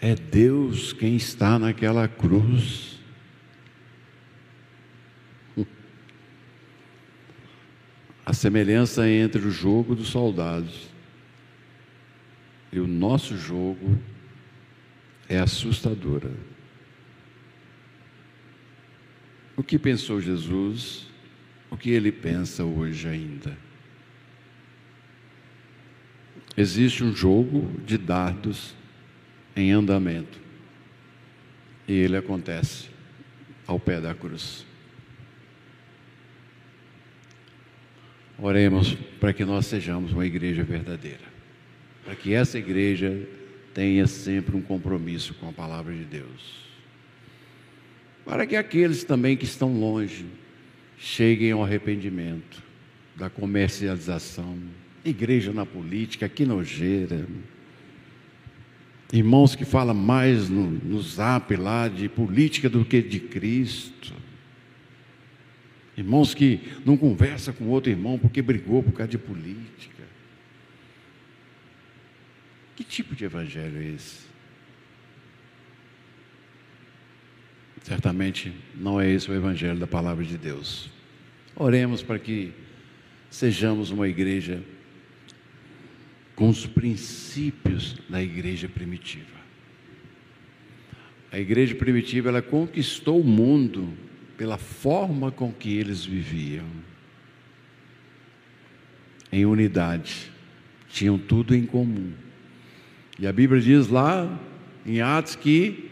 é 0.00 0.14
Deus 0.14 0.92
quem 0.92 1.16
está 1.16 1.58
naquela 1.58 2.08
cruz. 2.08 2.98
A 8.24 8.34
semelhança 8.34 9.08
entre 9.08 9.40
o 9.40 9.50
jogo 9.50 9.94
dos 9.94 10.08
soldados 10.08 10.88
e 12.70 12.78
o 12.78 12.86
nosso 12.86 13.38
jogo 13.38 13.98
é 15.28 15.38
assustadora. 15.38 16.30
O 19.58 19.62
que 19.64 19.76
pensou 19.76 20.20
Jesus? 20.20 21.08
O 21.68 21.76
que 21.76 21.90
ele 21.90 22.12
pensa 22.12 22.62
hoje 22.62 23.08
ainda? 23.08 23.58
Existe 26.56 27.02
um 27.02 27.12
jogo 27.12 27.68
de 27.84 27.98
dardos 27.98 28.72
em 29.56 29.72
andamento. 29.72 30.38
E 31.88 31.92
ele 31.92 32.16
acontece 32.16 32.88
ao 33.66 33.80
pé 33.80 34.00
da 34.00 34.14
cruz. 34.14 34.64
Oremos 38.38 38.94
para 39.18 39.32
que 39.32 39.44
nós 39.44 39.66
sejamos 39.66 40.12
uma 40.12 40.24
igreja 40.24 40.62
verdadeira. 40.62 41.24
Para 42.04 42.14
que 42.14 42.32
essa 42.32 42.60
igreja 42.60 43.28
tenha 43.74 44.06
sempre 44.06 44.56
um 44.56 44.62
compromisso 44.62 45.34
com 45.34 45.48
a 45.48 45.52
palavra 45.52 45.92
de 45.92 46.04
Deus 46.04 46.67
para 48.28 48.46
que 48.46 48.56
aqueles 48.56 49.04
também 49.04 49.38
que 49.38 49.46
estão 49.46 49.72
longe 49.72 50.26
cheguem 50.98 51.50
ao 51.50 51.64
arrependimento 51.64 52.62
da 53.16 53.30
comercialização, 53.30 54.58
igreja 55.02 55.50
na 55.50 55.64
política, 55.64 56.28
que 56.28 56.44
nojeira. 56.44 57.26
Irmãos 59.10 59.56
que 59.56 59.64
falam 59.64 59.94
mais 59.94 60.50
no, 60.50 60.70
no 60.70 61.00
zap 61.00 61.56
lá 61.56 61.88
de 61.88 62.06
política 62.06 62.68
do 62.68 62.84
que 62.84 63.00
de 63.00 63.18
Cristo. 63.18 64.12
Irmãos 65.96 66.34
que 66.34 66.60
não 66.84 66.98
conversa 66.98 67.50
com 67.50 67.64
outro 67.68 67.90
irmão 67.90 68.18
porque 68.18 68.42
brigou 68.42 68.82
por 68.82 68.92
causa 68.92 69.10
de 69.10 69.18
política. 69.18 70.04
Que 72.76 72.84
tipo 72.84 73.16
de 73.16 73.24
evangelho 73.24 73.78
é 73.78 73.86
esse? 73.94 74.27
Certamente 77.88 78.52
não 78.74 79.00
é 79.00 79.10
esse 79.10 79.30
o 79.30 79.34
Evangelho 79.34 79.78
da 79.78 79.86
palavra 79.86 80.22
de 80.22 80.36
Deus. 80.36 80.90
Oremos 81.56 82.02
para 82.02 82.18
que 82.18 82.52
sejamos 83.30 83.90
uma 83.90 84.06
igreja 84.06 84.62
com 86.36 86.50
os 86.50 86.66
princípios 86.66 87.96
da 88.06 88.22
igreja 88.22 88.68
primitiva. 88.68 89.38
A 91.32 91.38
igreja 91.38 91.74
primitiva 91.74 92.28
ela 92.28 92.42
conquistou 92.42 93.22
o 93.22 93.24
mundo 93.24 93.94
pela 94.36 94.58
forma 94.58 95.32
com 95.32 95.50
que 95.50 95.74
eles 95.74 96.04
viviam. 96.04 96.66
Em 99.32 99.46
unidade, 99.46 100.30
tinham 100.90 101.16
tudo 101.16 101.54
em 101.54 101.64
comum. 101.64 102.12
E 103.18 103.26
a 103.26 103.32
Bíblia 103.32 103.62
diz 103.62 103.88
lá 103.88 104.38
em 104.84 105.00
Atos 105.00 105.34
que 105.34 105.87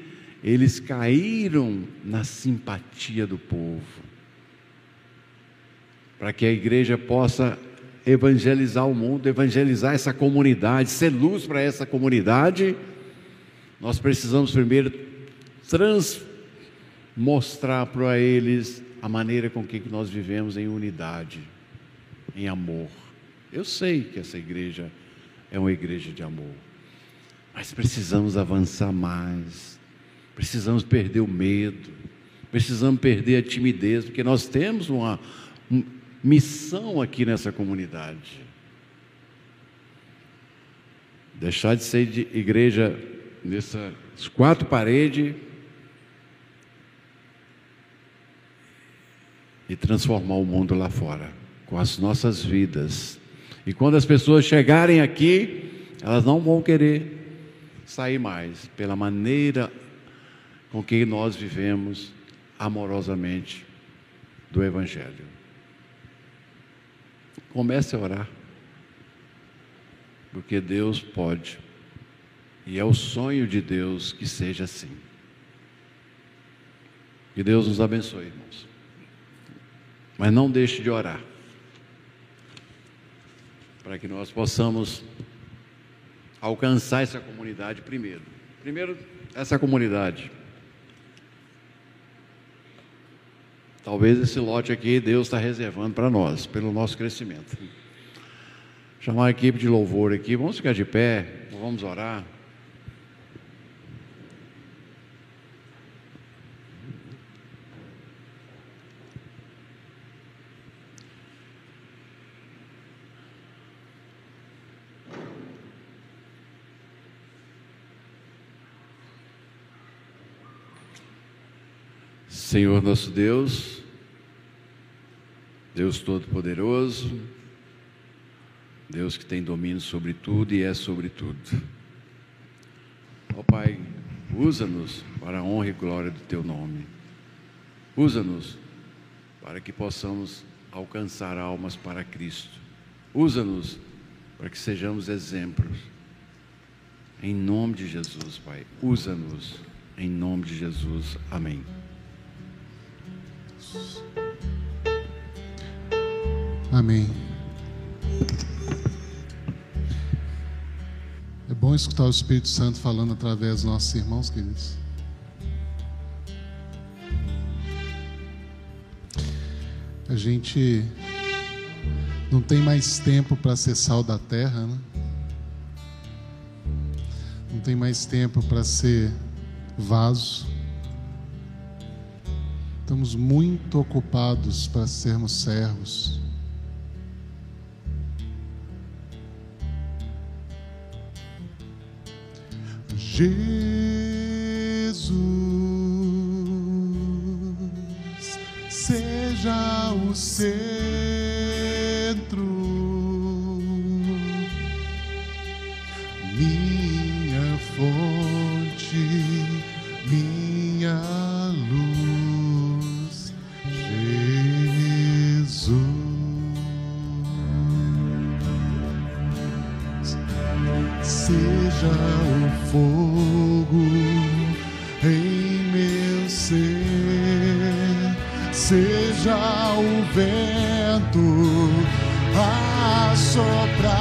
eles 0.46 0.78
caíram 0.78 1.82
na 2.04 2.22
simpatia 2.22 3.26
do 3.26 3.36
povo. 3.36 3.82
Para 6.20 6.32
que 6.32 6.46
a 6.46 6.52
igreja 6.52 6.96
possa 6.96 7.58
evangelizar 8.06 8.86
o 8.86 8.94
mundo, 8.94 9.28
evangelizar 9.28 9.92
essa 9.92 10.14
comunidade, 10.14 10.88
ser 10.88 11.10
luz 11.10 11.44
para 11.48 11.60
essa 11.60 11.84
comunidade, 11.84 12.76
nós 13.80 13.98
precisamos 13.98 14.52
primeiro 14.52 14.92
trans 15.68 16.22
mostrar 17.16 17.84
para 17.86 18.16
eles 18.16 18.80
a 19.02 19.08
maneira 19.08 19.50
com 19.50 19.66
que 19.66 19.82
nós 19.90 20.08
vivemos 20.08 20.56
em 20.56 20.68
unidade, 20.68 21.40
em 22.36 22.46
amor. 22.46 22.88
Eu 23.52 23.64
sei 23.64 24.04
que 24.04 24.20
essa 24.20 24.38
igreja 24.38 24.92
é 25.50 25.58
uma 25.58 25.72
igreja 25.72 26.12
de 26.12 26.22
amor, 26.22 26.54
mas 27.52 27.74
precisamos 27.74 28.36
avançar 28.36 28.92
mais 28.92 29.75
Precisamos 30.36 30.84
perder 30.84 31.20
o 31.20 31.26
medo, 31.26 31.90
precisamos 32.52 33.00
perder 33.00 33.38
a 33.38 33.42
timidez, 33.42 34.04
porque 34.04 34.22
nós 34.22 34.46
temos 34.46 34.90
uma 34.90 35.18
missão 36.22 37.00
aqui 37.00 37.24
nessa 37.24 37.50
comunidade. 37.50 38.44
Deixar 41.34 41.74
de 41.74 41.82
ser 41.82 42.04
de 42.04 42.20
igreja 42.34 42.98
nessas 43.42 43.94
quatro 44.34 44.66
paredes 44.66 45.34
e 49.68 49.74
transformar 49.74 50.34
o 50.34 50.44
mundo 50.44 50.74
lá 50.74 50.90
fora 50.90 51.32
com 51.64 51.78
as 51.78 51.96
nossas 51.98 52.44
vidas. 52.44 53.18
E 53.66 53.72
quando 53.72 53.96
as 53.96 54.04
pessoas 54.04 54.44
chegarem 54.44 55.00
aqui, 55.00 55.94
elas 56.02 56.26
não 56.26 56.40
vão 56.40 56.60
querer 56.60 57.40
sair 57.86 58.18
mais 58.18 58.70
pela 58.76 58.94
maneira 58.94 59.72
com 60.76 60.82
que 60.82 61.06
nós 61.06 61.34
vivemos 61.34 62.12
amorosamente 62.58 63.64
do 64.50 64.62
Evangelho. 64.62 65.24
Comece 67.50 67.96
a 67.96 67.98
orar 67.98 68.28
porque 70.32 70.60
Deus 70.60 71.00
pode. 71.00 71.58
E 72.66 72.78
é 72.78 72.84
o 72.84 72.92
sonho 72.92 73.46
de 73.46 73.62
Deus 73.62 74.12
que 74.12 74.28
seja 74.28 74.64
assim. 74.64 74.90
Que 77.34 77.42
Deus 77.42 77.66
nos 77.66 77.80
abençoe, 77.80 78.26
irmãos. 78.26 78.68
Mas 80.18 80.30
não 80.30 80.50
deixe 80.50 80.82
de 80.82 80.90
orar. 80.90 81.24
Para 83.82 83.98
que 83.98 84.06
nós 84.06 84.30
possamos 84.30 85.02
alcançar 86.38 87.02
essa 87.02 87.18
comunidade 87.18 87.80
primeiro. 87.80 88.20
Primeiro, 88.60 88.98
essa 89.34 89.58
comunidade. 89.58 90.30
Talvez 93.86 94.18
esse 94.18 94.38
lote 94.38 94.70
aqui 94.70 95.00
Deus 95.00 95.28
está 95.28 95.38
reservando 95.38 95.94
para 95.94 96.10
nós, 96.10 96.46
pelo 96.46 96.70
nosso 96.70 96.98
crescimento 96.98 97.56
chamar 99.06 99.26
a 99.26 99.30
equipe 99.30 99.56
de 99.56 99.68
louvor 99.68 100.12
aqui. 100.12 100.34
Vamos 100.34 100.56
ficar 100.56 100.74
de 100.74 100.84
pé, 100.84 101.46
vamos 101.52 101.84
orar. 101.84 102.24
Senhor 122.28 122.82
nosso 122.82 123.10
Deus, 123.10 123.75
Deus 125.76 125.98
Todo-Poderoso, 125.98 127.20
Deus 128.88 129.18
que 129.18 129.26
tem 129.26 129.42
domínio 129.42 129.78
sobre 129.78 130.14
tudo 130.14 130.54
e 130.54 130.62
é 130.62 130.72
sobre 130.72 131.10
tudo. 131.10 131.38
Ó 133.36 133.42
Pai, 133.42 133.78
usa-nos 134.34 135.04
para 135.20 135.40
a 135.40 135.42
honra 135.42 135.68
e 135.68 135.72
glória 135.72 136.10
do 136.10 136.20
Teu 136.20 136.42
nome. 136.42 136.86
Usa-nos 137.94 138.56
para 139.42 139.60
que 139.60 139.70
possamos 139.70 140.42
alcançar 140.72 141.36
almas 141.36 141.76
para 141.76 142.02
Cristo. 142.02 142.58
Usa-nos 143.12 143.78
para 144.38 144.48
que 144.48 144.56
sejamos 144.56 145.10
exemplos. 145.10 145.76
Em 147.22 147.34
nome 147.34 147.74
de 147.74 147.86
Jesus, 147.86 148.38
Pai. 148.38 148.64
Usa-nos. 148.80 149.56
Em 149.98 150.08
nome 150.08 150.44
de 150.44 150.56
Jesus. 150.56 151.18
Amém. 151.30 151.62
Amém. 156.76 157.10
É 161.48 161.54
bom 161.54 161.74
escutar 161.74 162.04
o 162.04 162.10
Espírito 162.10 162.48
Santo 162.48 162.78
falando 162.78 163.14
através 163.14 163.62
dos 163.62 163.64
nossos 163.64 163.94
irmãos, 163.94 164.28
queridos. 164.28 164.76
A 170.06 170.16
gente 170.16 170.84
não 172.30 172.42
tem 172.42 172.60
mais 172.60 172.98
tempo 172.98 173.34
para 173.38 173.56
ser 173.56 173.74
sal 173.74 174.02
da 174.02 174.18
terra, 174.18 174.66
né? 174.66 174.78
Não 177.54 177.60
tem 177.60 177.74
mais 177.74 178.04
tempo 178.04 178.42
para 178.42 178.62
ser 178.62 179.10
vaso. 179.78 180.46
Estamos 182.82 183.14
muito 183.14 183.80
ocupados 183.80 184.68
para 184.68 184.86
sermos 184.86 185.32
servos. 185.32 186.25
Jesus 193.16 193.32
seja 198.68 199.94
o 200.06 200.14
centro, 200.14 200.44
minha 206.34 207.58
fonte, 207.74 208.05
Seja 221.02 221.86
o 221.86 222.50
fogo 222.70 223.86
em 225.02 225.70
meu 225.72 226.28
ser, 226.28 226.62
seja 228.52 229.36
o 229.76 230.02
vento 230.14 231.70
a 232.36 233.14
soprar, 233.16 233.95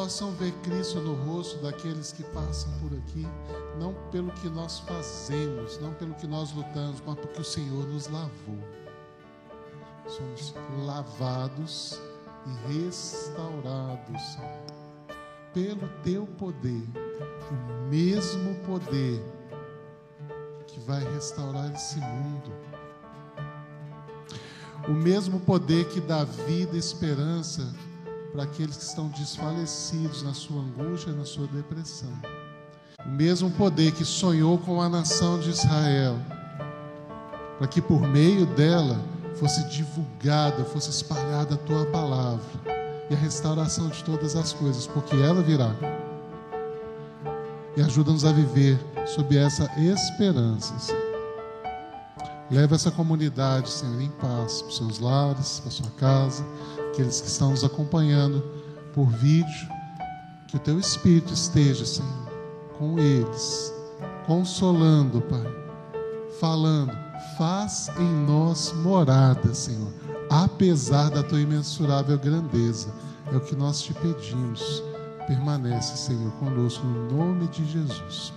possam 0.00 0.32
ver 0.32 0.52
Cristo 0.62 0.98
no 0.98 1.12
rosto 1.12 1.58
daqueles 1.58 2.10
que 2.10 2.22
passam 2.22 2.72
por 2.80 2.90
aqui, 2.96 3.26
não 3.78 3.92
pelo 4.10 4.32
que 4.32 4.48
nós 4.48 4.78
fazemos, 4.80 5.78
não 5.78 5.92
pelo 5.92 6.14
que 6.14 6.26
nós 6.26 6.54
lutamos, 6.54 7.02
mas 7.04 7.18
porque 7.18 7.42
o 7.42 7.44
Senhor 7.44 7.86
nos 7.86 8.08
lavou. 8.08 8.58
Somos 10.08 10.54
lavados 10.86 12.00
e 12.46 12.72
restaurados 12.72 14.38
pelo 15.52 15.86
teu 16.02 16.26
poder, 16.26 16.88
o 17.50 17.90
mesmo 17.90 18.54
poder 18.64 19.22
que 20.66 20.80
vai 20.80 21.04
restaurar 21.12 21.70
esse 21.74 21.98
mundo. 21.98 22.50
O 24.88 24.92
mesmo 24.92 25.40
poder 25.40 25.86
que 25.90 26.00
dá 26.00 26.24
vida 26.24 26.74
e 26.74 26.78
esperança 26.78 27.70
para 28.32 28.44
aqueles 28.44 28.76
que 28.76 28.84
estão 28.84 29.08
desfalecidos 29.08 30.22
na 30.22 30.32
sua 30.32 30.60
angústia 30.60 31.12
na 31.12 31.24
sua 31.24 31.46
depressão. 31.48 32.12
O 33.04 33.08
mesmo 33.08 33.50
poder 33.50 33.92
que 33.92 34.04
sonhou 34.04 34.58
com 34.58 34.80
a 34.80 34.88
nação 34.88 35.38
de 35.40 35.50
Israel, 35.50 36.16
para 37.58 37.66
que 37.66 37.80
por 37.80 38.00
meio 38.02 38.46
dela 38.46 39.00
fosse 39.36 39.62
divulgada, 39.68 40.64
fosse 40.64 40.90
espalhada 40.90 41.54
a 41.54 41.58
tua 41.58 41.86
palavra 41.86 42.44
e 43.08 43.14
a 43.14 43.16
restauração 43.16 43.88
de 43.88 44.04
todas 44.04 44.36
as 44.36 44.52
coisas, 44.52 44.86
porque 44.86 45.16
ela 45.16 45.42
virá. 45.42 45.74
E 47.76 47.82
ajuda-nos 47.82 48.24
a 48.24 48.32
viver 48.32 48.78
sob 49.06 49.36
essa 49.36 49.64
esperança. 49.78 50.78
Senhor. 50.78 51.09
Leva 52.50 52.74
essa 52.74 52.90
comunidade, 52.90 53.70
Senhor, 53.70 54.00
em 54.00 54.10
paz 54.10 54.60
para 54.60 54.68
os 54.68 54.76
seus 54.76 54.98
lares, 54.98 55.60
para 55.60 55.68
a 55.68 55.72
sua 55.72 55.90
casa, 55.90 56.44
aqueles 56.90 57.20
que 57.20 57.28
estão 57.28 57.50
nos 57.50 57.62
acompanhando 57.62 58.42
por 58.92 59.06
vídeo. 59.06 59.68
Que 60.48 60.56
o 60.56 60.60
teu 60.60 60.78
Espírito 60.80 61.32
esteja, 61.32 61.86
Senhor, 61.86 62.28
com 62.76 62.98
eles, 62.98 63.72
consolando, 64.26 65.20
Pai, 65.22 65.46
falando. 66.40 66.92
Faz 67.38 67.88
em 67.98 68.26
nós 68.26 68.72
morada, 68.72 69.54
Senhor, 69.54 69.92
apesar 70.28 71.10
da 71.10 71.22
tua 71.22 71.40
imensurável 71.40 72.18
grandeza. 72.18 72.92
É 73.32 73.36
o 73.36 73.40
que 73.40 73.54
nós 73.54 73.80
te 73.80 73.94
pedimos. 73.94 74.82
Permanece, 75.28 75.96
Senhor, 75.96 76.32
conosco 76.32 76.84
no 76.84 77.16
nome 77.16 77.46
de 77.48 77.64
Jesus. 77.64 78.32